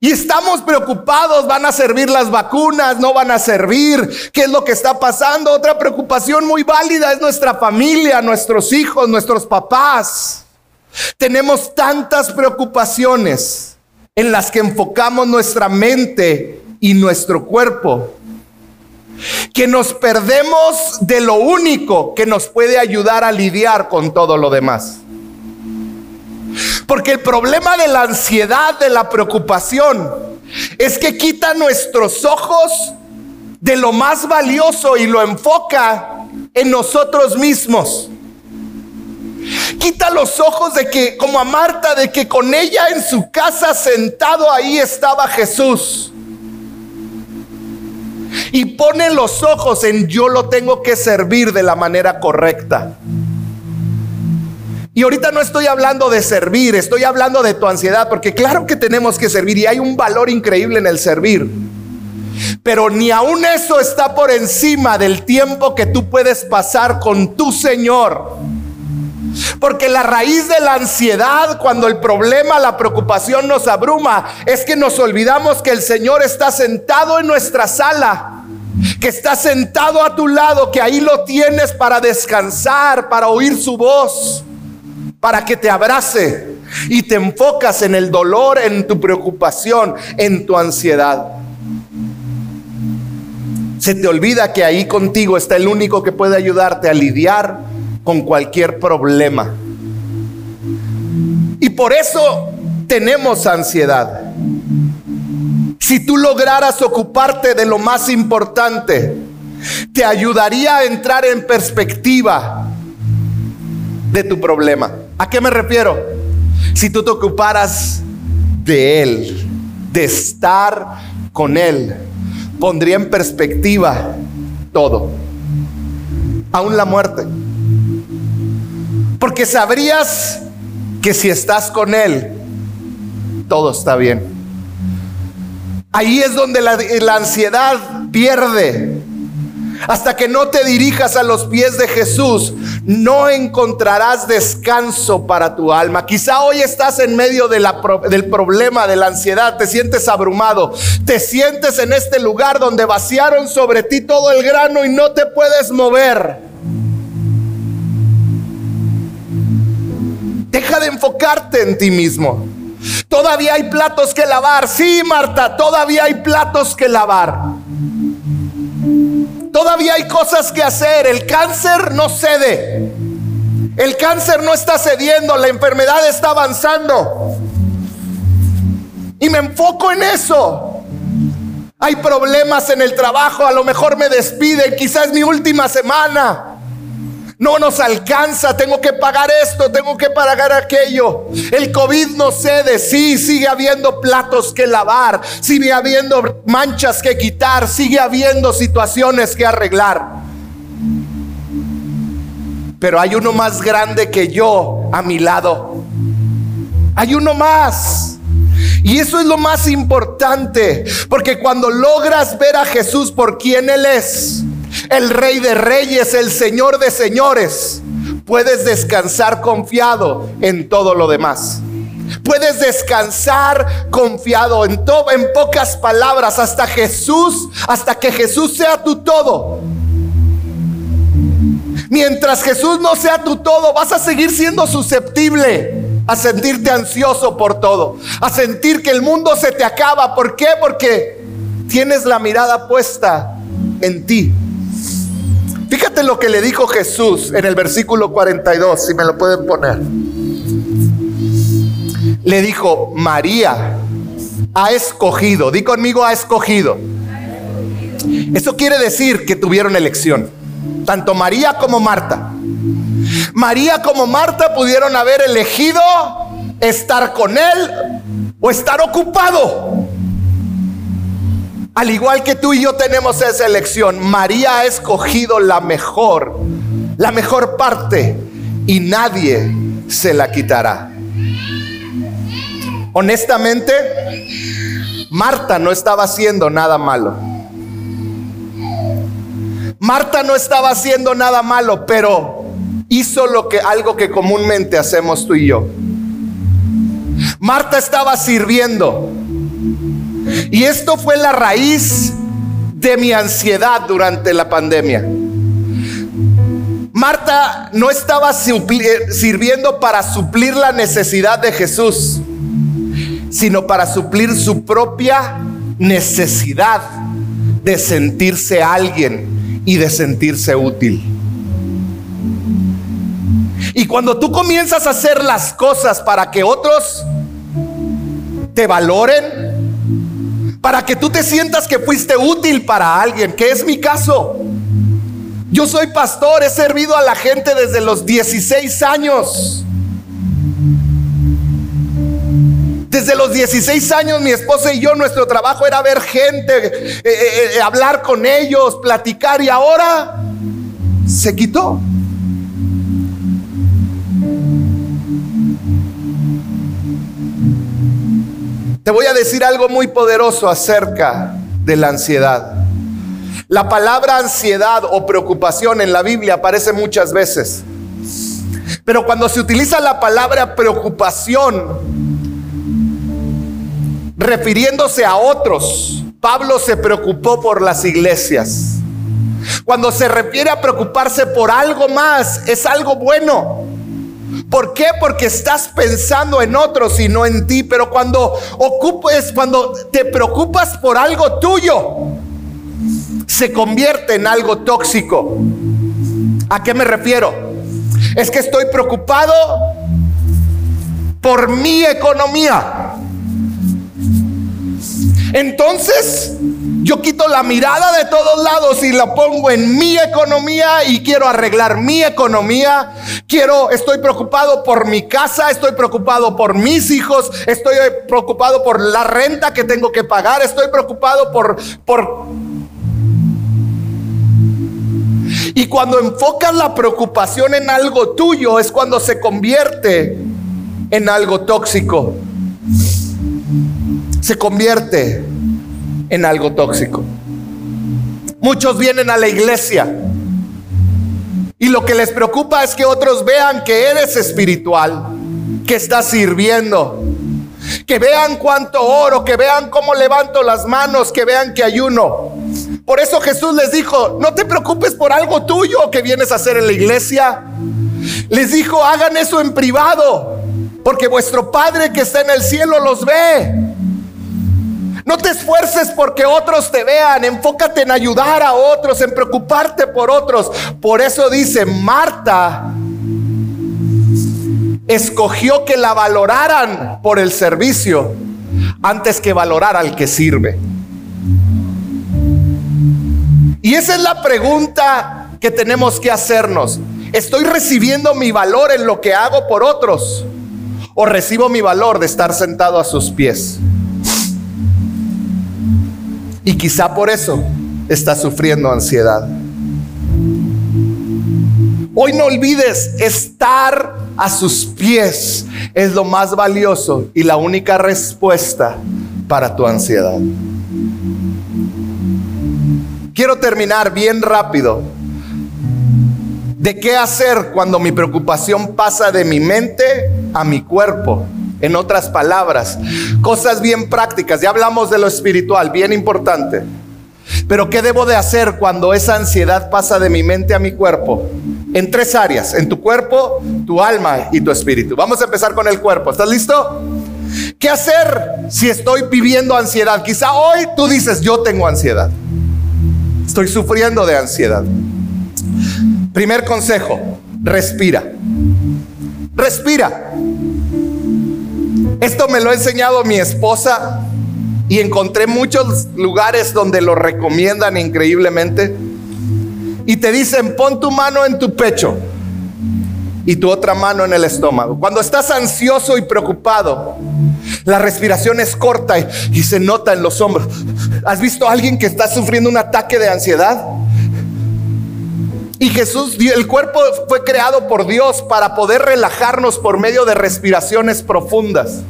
[0.00, 4.62] Y estamos preocupados, van a servir las vacunas, no van a servir, qué es lo
[4.64, 5.50] que está pasando.
[5.50, 10.44] Otra preocupación muy válida es nuestra familia, nuestros hijos, nuestros papás.
[11.16, 13.76] Tenemos tantas preocupaciones
[14.14, 18.14] en las que enfocamos nuestra mente y nuestro cuerpo
[19.52, 24.50] que nos perdemos de lo único que nos puede ayudar a lidiar con todo lo
[24.50, 24.98] demás.
[26.86, 30.10] Porque el problema de la ansiedad, de la preocupación,
[30.78, 32.92] es que quita nuestros ojos
[33.60, 38.10] de lo más valioso y lo enfoca en nosotros mismos.
[39.78, 43.74] Quita los ojos de que, como a Marta, de que con ella en su casa
[43.74, 46.12] sentado ahí estaba Jesús
[48.52, 52.98] y pone los ojos en yo lo tengo que servir de la manera correcta.
[54.96, 58.76] Y ahorita no estoy hablando de servir, estoy hablando de tu ansiedad, porque claro que
[58.76, 61.50] tenemos que servir y hay un valor increíble en el servir.
[62.62, 67.50] Pero ni aún eso está por encima del tiempo que tú puedes pasar con tu
[67.50, 68.36] Señor.
[69.58, 74.76] Porque la raíz de la ansiedad, cuando el problema, la preocupación nos abruma, es que
[74.76, 78.44] nos olvidamos que el Señor está sentado en nuestra sala,
[79.00, 83.76] que está sentado a tu lado, que ahí lo tienes para descansar, para oír su
[83.76, 84.44] voz
[85.24, 86.48] para que te abrace
[86.86, 91.28] y te enfocas en el dolor, en tu preocupación, en tu ansiedad.
[93.78, 97.60] Se te olvida que ahí contigo está el único que puede ayudarte a lidiar
[98.04, 99.54] con cualquier problema.
[101.58, 102.50] Y por eso
[102.86, 104.34] tenemos ansiedad.
[105.80, 109.16] Si tú lograras ocuparte de lo más importante,
[109.94, 112.68] te ayudaría a entrar en perspectiva
[114.12, 114.90] de tu problema.
[115.16, 115.96] ¿A qué me refiero?
[116.74, 118.02] Si tú te ocuparas
[118.64, 119.48] de Él,
[119.92, 120.98] de estar
[121.32, 121.94] con Él,
[122.58, 124.16] pondría en perspectiva
[124.72, 125.10] todo,
[126.50, 127.24] aún la muerte.
[129.20, 130.40] Porque sabrías
[131.00, 132.32] que si estás con Él,
[133.48, 134.22] todo está bien.
[135.92, 139.00] Ahí es donde la, la ansiedad pierde
[139.86, 142.52] hasta que no te dirijas a los pies de Jesús,
[142.84, 146.06] no encontrarás descanso para tu alma.
[146.06, 150.72] Quizá hoy estás en medio del problema, de la ansiedad, te sientes abrumado,
[151.04, 155.26] te sientes en este lugar donde vaciaron sobre ti todo el grano y no te
[155.26, 156.38] puedes mover.
[160.50, 162.46] Deja de enfocarte en ti mismo.
[163.08, 164.68] Todavía hay platos que lavar.
[164.68, 167.63] Sí, Marta, todavía hay platos que lavar.
[169.54, 171.06] Todavía hay cosas que hacer.
[171.06, 172.92] El cáncer no cede.
[173.76, 175.36] El cáncer no está cediendo.
[175.36, 177.36] La enfermedad está avanzando.
[179.20, 180.82] Y me enfoco en eso.
[181.78, 183.46] Hay problemas en el trabajo.
[183.46, 184.74] A lo mejor me despiden.
[184.74, 186.53] Quizás mi última semana.
[187.38, 191.26] No nos alcanza, tengo que pagar esto, tengo que pagar aquello.
[191.50, 197.66] El COVID no cede, sí, sigue habiendo platos que lavar, sigue habiendo manchas que quitar,
[197.66, 200.22] sigue habiendo situaciones que arreglar.
[202.78, 205.82] Pero hay uno más grande que yo a mi lado.
[206.94, 208.18] Hay uno más.
[208.84, 213.86] Y eso es lo más importante, porque cuando logras ver a Jesús por quien Él
[213.86, 214.44] es,
[214.90, 217.82] el rey de reyes, el señor de señores,
[218.26, 221.60] puedes descansar confiado en todo lo demás.
[222.22, 228.96] Puedes descansar confiado en todo, en pocas palabras, hasta Jesús, hasta que Jesús sea tu
[228.96, 229.60] todo.
[231.90, 237.60] Mientras Jesús no sea tu todo, vas a seguir siendo susceptible a sentirte ansioso por
[237.60, 240.14] todo, a sentir que el mundo se te acaba.
[240.14, 240.48] ¿Por qué?
[240.60, 241.24] Porque
[241.68, 243.38] tienes la mirada puesta
[243.80, 244.32] en ti.
[245.68, 249.78] Fíjate lo que le dijo Jesús en el versículo 42, si me lo pueden poner.
[252.24, 253.76] Le dijo, María
[254.54, 256.78] ha escogido, di conmigo ha escogido.
[258.34, 260.30] Eso quiere decir que tuvieron elección,
[260.84, 262.32] tanto María como Marta.
[263.32, 265.80] María como Marta pudieron haber elegido
[266.60, 267.70] estar con él
[268.40, 269.83] o estar ocupado.
[271.74, 276.38] Al igual que tú y yo tenemos esa elección, María ha escogido la mejor,
[276.96, 278.16] la mejor parte
[278.66, 279.52] y nadie
[279.88, 280.92] se la quitará.
[282.92, 283.72] Honestamente,
[285.10, 287.16] Marta no estaba haciendo nada malo.
[289.80, 292.44] Marta no estaba haciendo nada malo, pero
[292.88, 295.66] hizo lo que algo que comúnmente hacemos tú y yo.
[297.40, 299.23] Marta estaba sirviendo.
[300.50, 302.12] Y esto fue la raíz
[302.74, 305.04] de mi ansiedad durante la pandemia.
[306.92, 312.20] Marta no estaba eh, sirviendo para suplir la necesidad de Jesús,
[313.30, 315.38] sino para suplir su propia
[315.78, 316.82] necesidad
[317.62, 321.02] de sentirse alguien y de sentirse útil.
[323.74, 327.04] Y cuando tú comienzas a hacer las cosas para que otros
[328.54, 329.53] te valoren,
[330.64, 334.38] para que tú te sientas que fuiste útil para alguien, que es mi caso.
[335.50, 339.62] Yo soy pastor, he servido a la gente desde los 16 años.
[342.88, 347.50] Desde los 16 años mi esposa y yo, nuestro trabajo era ver gente, eh, eh,
[347.56, 350.16] eh, hablar con ellos, platicar y ahora
[351.06, 351.78] se quitó.
[358.84, 362.52] Te voy a decir algo muy poderoso acerca de la ansiedad.
[363.48, 367.64] La palabra ansiedad o preocupación en la Biblia aparece muchas veces.
[368.84, 371.78] Pero cuando se utiliza la palabra preocupación,
[374.18, 378.80] refiriéndose a otros, Pablo se preocupó por las iglesias.
[379.64, 383.63] Cuando se refiere a preocuparse por algo más, es algo bueno.
[384.54, 384.86] ¿Por qué?
[385.00, 387.64] Porque estás pensando en otros y no en ti.
[387.64, 391.96] Pero cuando ocupes, cuando te preocupas por algo tuyo,
[393.26, 395.38] se convierte en algo tóxico.
[396.48, 397.34] ¿A qué me refiero?
[398.14, 399.32] Es que estoy preocupado
[401.20, 402.94] por mi economía.
[405.32, 406.36] Entonces,
[406.84, 411.26] yo quito la mirada de todos lados y la pongo en mi economía y quiero
[411.26, 412.92] arreglar mi economía.
[413.26, 417.74] Quiero, estoy preocupado por mi casa, estoy preocupado por mis hijos, estoy
[418.06, 421.56] preocupado por la renta que tengo que pagar, estoy preocupado por
[421.86, 422.26] por
[425.54, 430.18] Y cuando enfocas la preocupación en algo tuyo es cuando se convierte
[430.90, 432.14] en algo tóxico
[434.20, 435.22] se convierte
[436.08, 437.02] en algo tóxico.
[438.40, 439.86] Muchos vienen a la iglesia
[441.58, 445.06] y lo que les preocupa es que otros vean que eres espiritual,
[445.66, 447.02] que estás sirviendo,
[447.86, 452.32] que vean cuánto oro, que vean cómo levanto las manos, que vean que ayuno.
[452.84, 456.58] Por eso Jesús les dijo, no te preocupes por algo tuyo que vienes a hacer
[456.58, 457.42] en la iglesia.
[458.28, 460.38] Les dijo, hagan eso en privado,
[460.84, 463.73] porque vuestro Padre que está en el cielo los ve.
[465.04, 470.10] No te esfuerces porque otros te vean, enfócate en ayudar a otros, en preocuparte por
[470.10, 470.50] otros.
[470.80, 472.72] Por eso dice, Marta
[474.86, 478.14] escogió que la valoraran por el servicio
[478.82, 480.58] antes que valorar al que sirve.
[483.60, 486.80] Y esa es la pregunta que tenemos que hacernos.
[487.12, 490.24] ¿Estoy recibiendo mi valor en lo que hago por otros?
[490.94, 493.58] ¿O recibo mi valor de estar sentado a sus pies?
[496.44, 497.42] Y quizá por eso
[497.88, 499.26] está sufriendo ansiedad.
[501.94, 508.76] Hoy no olvides, estar a sus pies es lo más valioso y la única respuesta
[509.28, 510.18] para tu ansiedad.
[513.14, 514.82] Quiero terminar bien rápido.
[516.58, 519.84] ¿De qué hacer cuando mi preocupación pasa de mi mente
[520.32, 521.24] a mi cuerpo?
[521.64, 522.78] En otras palabras,
[523.22, 524.42] cosas bien prácticas.
[524.42, 526.62] Ya hablamos de lo espiritual, bien importante.
[527.48, 531.26] Pero ¿qué debo de hacer cuando esa ansiedad pasa de mi mente a mi cuerpo?
[531.72, 534.94] En tres áreas, en tu cuerpo, tu alma y tu espíritu.
[534.94, 536.10] Vamos a empezar con el cuerpo.
[536.10, 536.82] ¿Estás listo?
[537.58, 540.02] ¿Qué hacer si estoy viviendo ansiedad?
[540.02, 542.10] Quizá hoy tú dices, yo tengo ansiedad.
[543.26, 544.62] Estoy sufriendo de ansiedad.
[546.12, 547.00] Primer consejo,
[547.42, 548.04] respira.
[549.34, 550.12] Respira.
[552.04, 554.02] Esto me lo ha enseñado mi esposa
[554.68, 558.76] y encontré muchos lugares donde lo recomiendan increíblemente.
[559.86, 561.96] Y te dicen, pon tu mano en tu pecho
[563.24, 564.78] y tu otra mano en el estómago.
[564.78, 566.98] Cuando estás ansioso y preocupado,
[567.64, 570.46] la respiración es corta y, y, se nota en los hombros.
[571.06, 573.64] ¿Has visto a alguien que está sufriendo un ataque de ansiedad?
[575.58, 581.02] Y Jesús, el cuerpo fue creado por Dios para poder relajarnos por medio de respiraciones
[581.02, 581.82] profundas.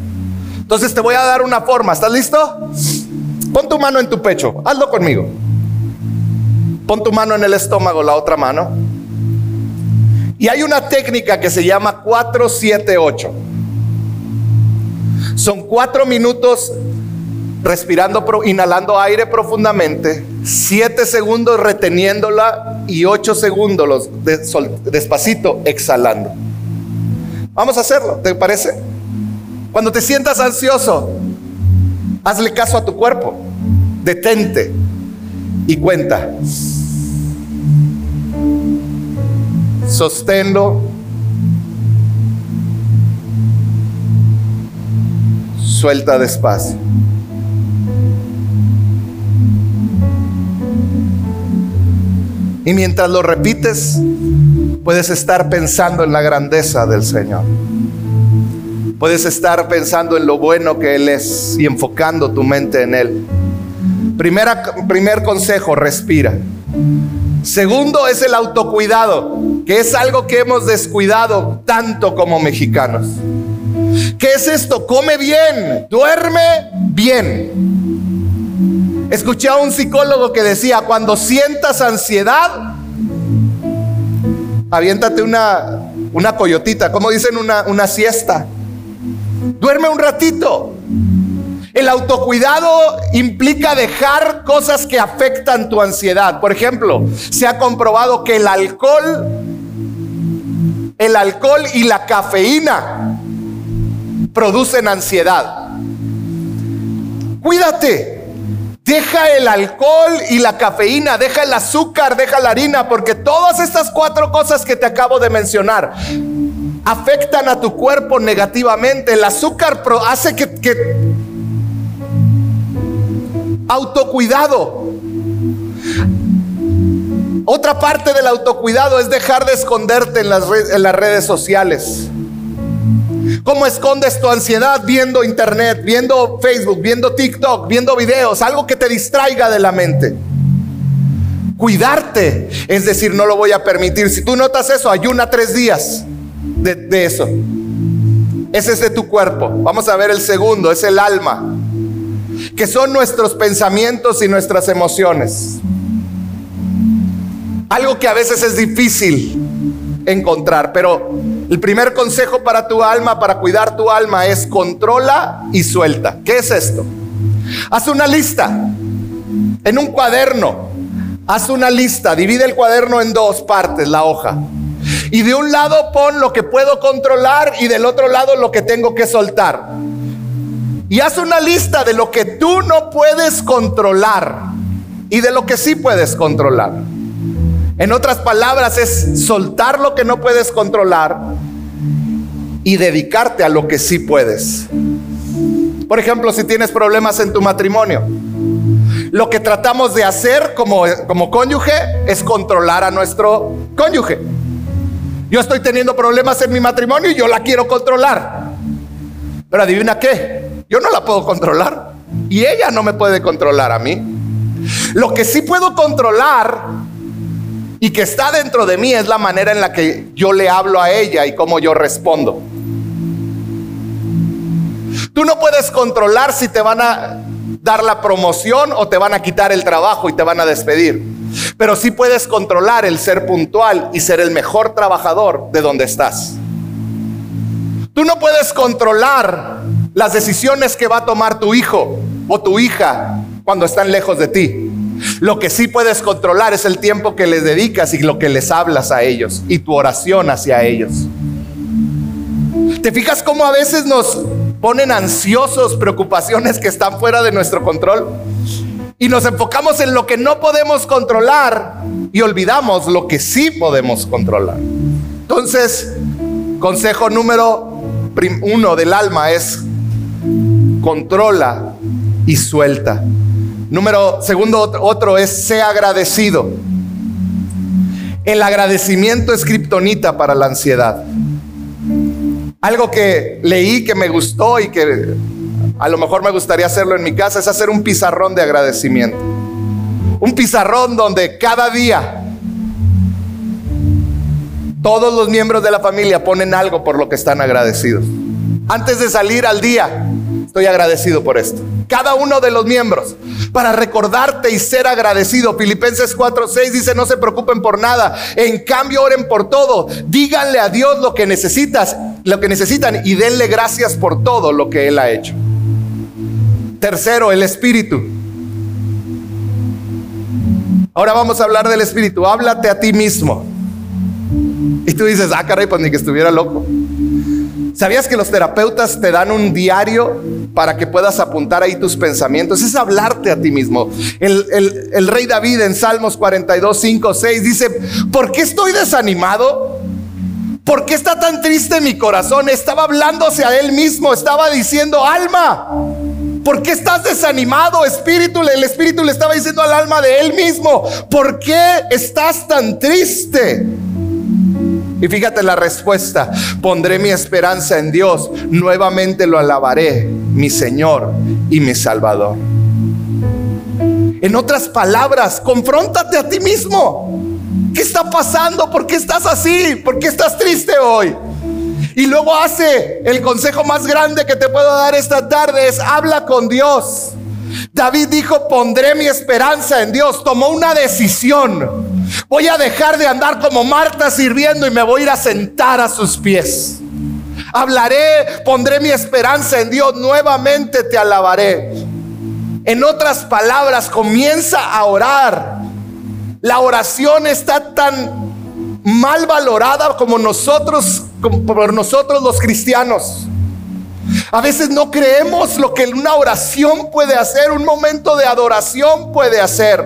[0.58, 1.92] Entonces te voy a dar una forma.
[1.92, 2.70] ¿Estás listo?
[3.52, 4.62] Pon tu mano en tu pecho.
[4.64, 5.26] Hazlo conmigo.
[6.86, 8.70] Pon tu mano en el estómago, la otra mano.
[10.38, 13.32] Y hay una técnica que se llama 478.
[15.36, 16.72] Son cuatro minutos
[17.62, 24.10] respirando, inhalando aire profundamente, siete segundos reteniéndola y ocho segundos
[24.84, 26.32] despacito exhalando.
[27.54, 28.74] Vamos a hacerlo, ¿te parece?
[29.72, 31.10] Cuando te sientas ansioso,
[32.22, 33.34] hazle caso a tu cuerpo,
[34.02, 34.72] detente
[35.66, 36.30] y cuenta.
[39.88, 40.80] Sosténlo.
[45.60, 46.76] Suelta despacio.
[52.64, 53.98] Y mientras lo repites,
[54.82, 57.42] puedes estar pensando en la grandeza del Señor.
[58.98, 63.26] Puedes estar pensando en lo bueno que Él es y enfocando tu mente en Él.
[64.16, 66.38] Primera, primer consejo, respira.
[67.42, 69.36] Segundo es el autocuidado,
[69.66, 73.06] que es algo que hemos descuidado tanto como mexicanos.
[74.18, 74.86] ¿Qué es esto?
[74.86, 77.73] Come bien, duerme bien.
[79.10, 82.74] Escuché a un psicólogo que decía, cuando sientas ansiedad,
[84.70, 88.46] aviéntate una, una coyotita, como dicen, una, una siesta.
[89.60, 90.72] Duerme un ratito.
[91.74, 92.68] El autocuidado
[93.12, 96.40] implica dejar cosas que afectan tu ansiedad.
[96.40, 99.26] Por ejemplo, se ha comprobado que el alcohol,
[100.96, 103.20] el alcohol y la cafeína
[104.32, 105.68] producen ansiedad.
[107.42, 108.23] Cuídate.
[108.84, 113.90] Deja el alcohol y la cafeína, deja el azúcar, deja la harina, porque todas estas
[113.90, 115.94] cuatro cosas que te acabo de mencionar
[116.84, 119.14] afectan a tu cuerpo negativamente.
[119.14, 121.14] El azúcar hace que,
[123.68, 124.84] autocuidado.
[127.46, 132.10] Otra parte del autocuidado es dejar de esconderte en las redes sociales.
[133.42, 138.88] ¿Cómo escondes tu ansiedad viendo internet, viendo Facebook, viendo TikTok, viendo videos, algo que te
[138.88, 140.14] distraiga de la mente?
[141.56, 144.10] Cuidarte, es decir, no lo voy a permitir.
[144.10, 146.04] Si tú notas eso, ayuna tres días
[146.56, 147.28] de, de eso.
[148.52, 149.50] Ese es de tu cuerpo.
[149.62, 151.58] Vamos a ver el segundo, es el alma
[152.56, 155.56] que son nuestros pensamientos y nuestras emociones.
[157.68, 161.10] Algo que a veces es difícil encontrar, pero
[161.50, 166.18] el primer consejo para tu alma, para cuidar tu alma, es controla y suelta.
[166.24, 166.84] ¿Qué es esto?
[167.70, 168.46] Haz una lista
[169.64, 170.68] en un cuaderno.
[171.26, 174.36] Haz una lista, divide el cuaderno en dos partes, la hoja.
[175.10, 178.62] Y de un lado pon lo que puedo controlar y del otro lado lo que
[178.62, 179.68] tengo que soltar.
[180.88, 184.36] Y haz una lista de lo que tú no puedes controlar
[185.08, 186.72] y de lo que sí puedes controlar.
[187.76, 191.20] En otras palabras, es soltar lo que no puedes controlar
[192.62, 194.66] y dedicarte a lo que sí puedes.
[195.88, 198.02] Por ejemplo, si tienes problemas en tu matrimonio,
[199.10, 201.72] lo que tratamos de hacer como, como cónyuge
[202.06, 204.20] es controlar a nuestro cónyuge.
[205.28, 208.52] Yo estoy teniendo problemas en mi matrimonio y yo la quiero controlar.
[209.50, 211.92] Pero adivina qué, yo no la puedo controlar
[212.28, 214.00] y ella no me puede controlar a mí.
[214.94, 216.93] Lo que sí puedo controlar
[217.84, 220.80] y que está dentro de mí es la manera en la que yo le hablo
[220.80, 222.40] a ella y cómo yo respondo.
[225.12, 227.22] Tú no puedes controlar si te van a
[227.60, 231.02] dar la promoción o te van a quitar el trabajo y te van a despedir.
[231.58, 236.36] Pero sí puedes controlar el ser puntual y ser el mejor trabajador de donde estás.
[237.92, 239.58] Tú no puedes controlar
[239.92, 244.28] las decisiones que va a tomar tu hijo o tu hija cuando están lejos de
[244.28, 244.70] ti.
[245.20, 248.50] Lo que sí puedes controlar es el tiempo que les dedicas y lo que les
[248.50, 251.06] hablas a ellos y tu oración hacia ellos.
[252.82, 254.20] ¿Te fijas cómo a veces nos
[254.60, 258.08] ponen ansiosos preocupaciones que están fuera de nuestro control?
[258.98, 261.82] Y nos enfocamos en lo que no podemos controlar
[262.12, 264.58] y olvidamos lo que sí podemos controlar.
[264.58, 265.94] Entonces,
[266.60, 267.82] consejo número
[268.42, 269.60] uno del alma es
[270.80, 271.74] controla
[272.26, 273.02] y suelta.
[273.74, 276.48] Número segundo, otro es sé agradecido.
[278.24, 281.02] El agradecimiento es kriptonita para la ansiedad.
[282.60, 285.16] Algo que leí que me gustó y que
[285.76, 289.18] a lo mejor me gustaría hacerlo en mi casa es hacer un pizarrón de agradecimiento.
[290.20, 292.22] Un pizarrón donde cada día
[294.84, 298.04] todos los miembros de la familia ponen algo por lo que están agradecidos.
[298.68, 300.06] Antes de salir al día,
[300.54, 301.60] estoy agradecido por esto.
[301.88, 303.16] Cada uno de los miembros,
[303.52, 305.58] para recordarte y ser agradecido.
[305.58, 309.88] Filipenses 4:6 dice, no se preocupen por nada, en cambio oren por todo.
[310.06, 314.70] Díganle a Dios lo que necesitas, lo que necesitan y denle gracias por todo lo
[314.70, 315.34] que él ha hecho.
[316.78, 318.00] Tercero, el espíritu.
[320.94, 322.26] Ahora vamos a hablar del espíritu.
[322.26, 323.44] Háblate a ti mismo.
[324.86, 326.64] Y tú dices, ah, caray, pues ni que estuviera loco.
[327.74, 330.20] ¿Sabías que los terapeutas te dan un diario
[330.54, 332.62] para que puedas apuntar ahí tus pensamientos?
[332.62, 333.90] Es hablarte a ti mismo.
[334.18, 337.70] El, rey David en Salmos 42, 5, 6 dice,
[338.10, 339.80] ¿por qué estoy desanimado?
[340.64, 342.48] ¿Por qué está tan triste mi corazón?
[342.48, 345.68] Estaba hablándose a él mismo, estaba diciendo, alma,
[346.42, 348.40] ¿por qué estás desanimado, espíritu?
[348.42, 353.66] El espíritu le estaba diciendo al alma de él mismo, ¿por qué estás tan triste?
[355.00, 356.30] Y fíjate la respuesta,
[356.62, 361.12] pondré mi esperanza en Dios, nuevamente lo alabaré, mi Señor
[361.50, 362.36] y mi Salvador.
[364.24, 367.20] En otras palabras, confróntate a ti mismo.
[367.74, 368.70] ¿Qué está pasando?
[368.70, 369.76] ¿Por qué estás así?
[369.84, 371.14] ¿Por qué estás triste hoy?
[371.96, 376.24] Y luego hace el consejo más grande que te puedo dar esta tarde es habla
[376.24, 377.12] con Dios.
[377.72, 380.24] David dijo, pondré mi esperanza en Dios.
[380.24, 381.93] Tomó una decisión.
[382.28, 385.80] Voy a dejar de andar como Marta sirviendo y me voy a ir a sentar
[385.80, 386.80] a sus pies.
[387.52, 389.94] Hablaré, pondré mi esperanza en Dios.
[389.96, 391.72] Nuevamente te alabaré.
[392.64, 395.58] En otras palabras, comienza a orar.
[396.40, 398.34] La oración está tan
[398.82, 403.26] mal valorada como nosotros, como por nosotros los cristianos.
[404.30, 409.40] A veces no creemos lo que una oración puede hacer, un momento de adoración puede
[409.40, 409.84] hacer.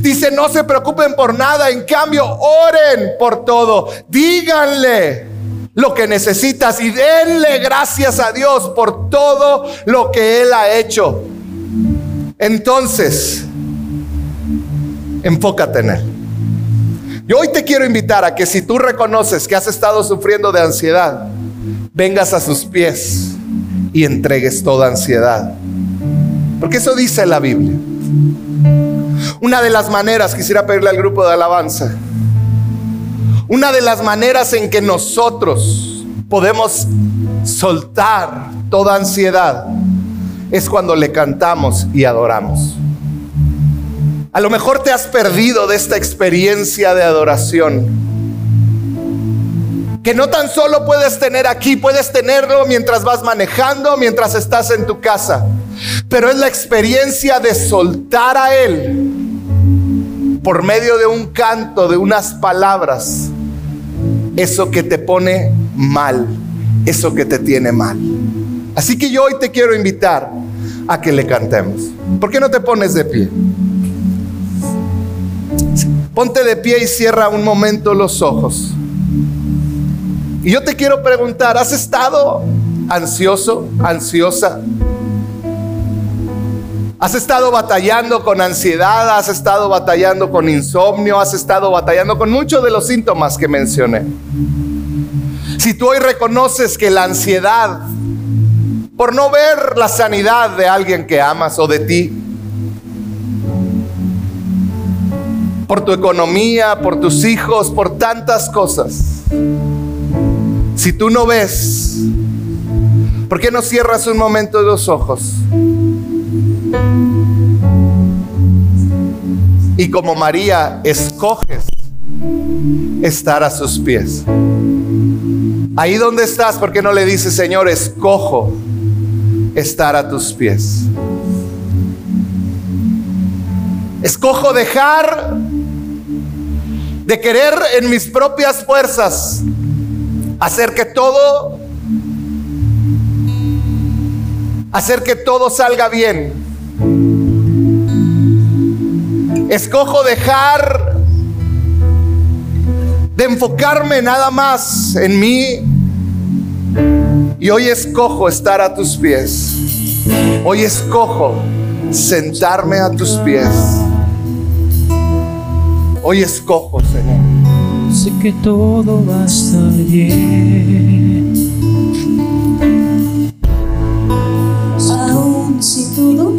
[0.00, 3.88] Dice, no se preocupen por nada, en cambio, oren por todo.
[4.08, 5.26] Díganle
[5.74, 11.22] lo que necesitas y denle gracias a Dios por todo lo que Él ha hecho.
[12.38, 13.44] Entonces,
[15.22, 16.14] enfócate en Él.
[17.26, 20.60] Yo hoy te quiero invitar a que si tú reconoces que has estado sufriendo de
[20.60, 21.26] ansiedad,
[21.92, 23.33] vengas a sus pies
[23.94, 25.54] y entregues toda ansiedad.
[26.60, 27.72] Porque eso dice la Biblia.
[29.40, 31.94] Una de las maneras, quisiera pedirle al grupo de alabanza,
[33.48, 36.86] una de las maneras en que nosotros podemos
[37.44, 39.66] soltar toda ansiedad
[40.50, 42.74] es cuando le cantamos y adoramos.
[44.32, 48.13] A lo mejor te has perdido de esta experiencia de adoración
[50.04, 54.86] que no tan solo puedes tener aquí, puedes tenerlo mientras vas manejando, mientras estás en
[54.86, 55.46] tu casa,
[56.10, 62.34] pero es la experiencia de soltar a Él por medio de un canto, de unas
[62.34, 63.30] palabras,
[64.36, 66.28] eso que te pone mal,
[66.84, 67.98] eso que te tiene mal.
[68.74, 70.30] Así que yo hoy te quiero invitar
[70.86, 71.80] a que le cantemos.
[72.20, 73.30] ¿Por qué no te pones de pie?
[76.14, 78.74] Ponte de pie y cierra un momento los ojos.
[80.44, 82.42] Y yo te quiero preguntar, ¿has estado
[82.90, 84.60] ansioso, ansiosa?
[86.98, 89.16] ¿Has estado batallando con ansiedad?
[89.16, 91.18] ¿Has estado batallando con insomnio?
[91.18, 94.02] ¿Has estado batallando con muchos de los síntomas que mencioné?
[95.58, 97.80] Si tú hoy reconoces que la ansiedad,
[98.98, 102.12] por no ver la sanidad de alguien que amas o de ti,
[105.66, 109.13] por tu economía, por tus hijos, por tantas cosas,
[110.76, 111.96] si tú no ves,
[113.28, 115.32] ¿por qué no cierras un momento los ojos?
[119.76, 121.64] Y como María, escoges
[123.02, 124.24] estar a sus pies.
[125.76, 128.52] Ahí donde estás, ¿por qué no le dices, Señor, escojo
[129.54, 130.82] estar a tus pies?
[134.02, 135.36] Escojo dejar
[137.06, 139.42] de querer en mis propias fuerzas
[140.44, 141.58] hacer que todo,
[144.72, 146.34] hacer que todo salga bien.
[149.48, 150.98] Escojo dejar
[153.16, 155.64] de enfocarme nada más en mí
[157.40, 159.54] y hoy escojo estar a tus pies.
[160.44, 161.36] Hoy escojo
[161.90, 163.48] sentarme a tus pies.
[166.02, 166.82] Hoy escojo,
[168.04, 171.32] sé que todo va a estar bien.
[175.10, 176.34] Aún si todo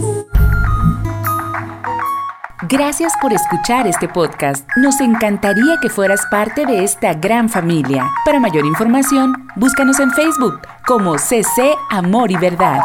[2.69, 4.67] Gracias por escuchar este podcast.
[4.75, 8.09] Nos encantaría que fueras parte de esta gran familia.
[8.25, 12.79] Para mayor información, búscanos en Facebook como CC Amor y Verdad.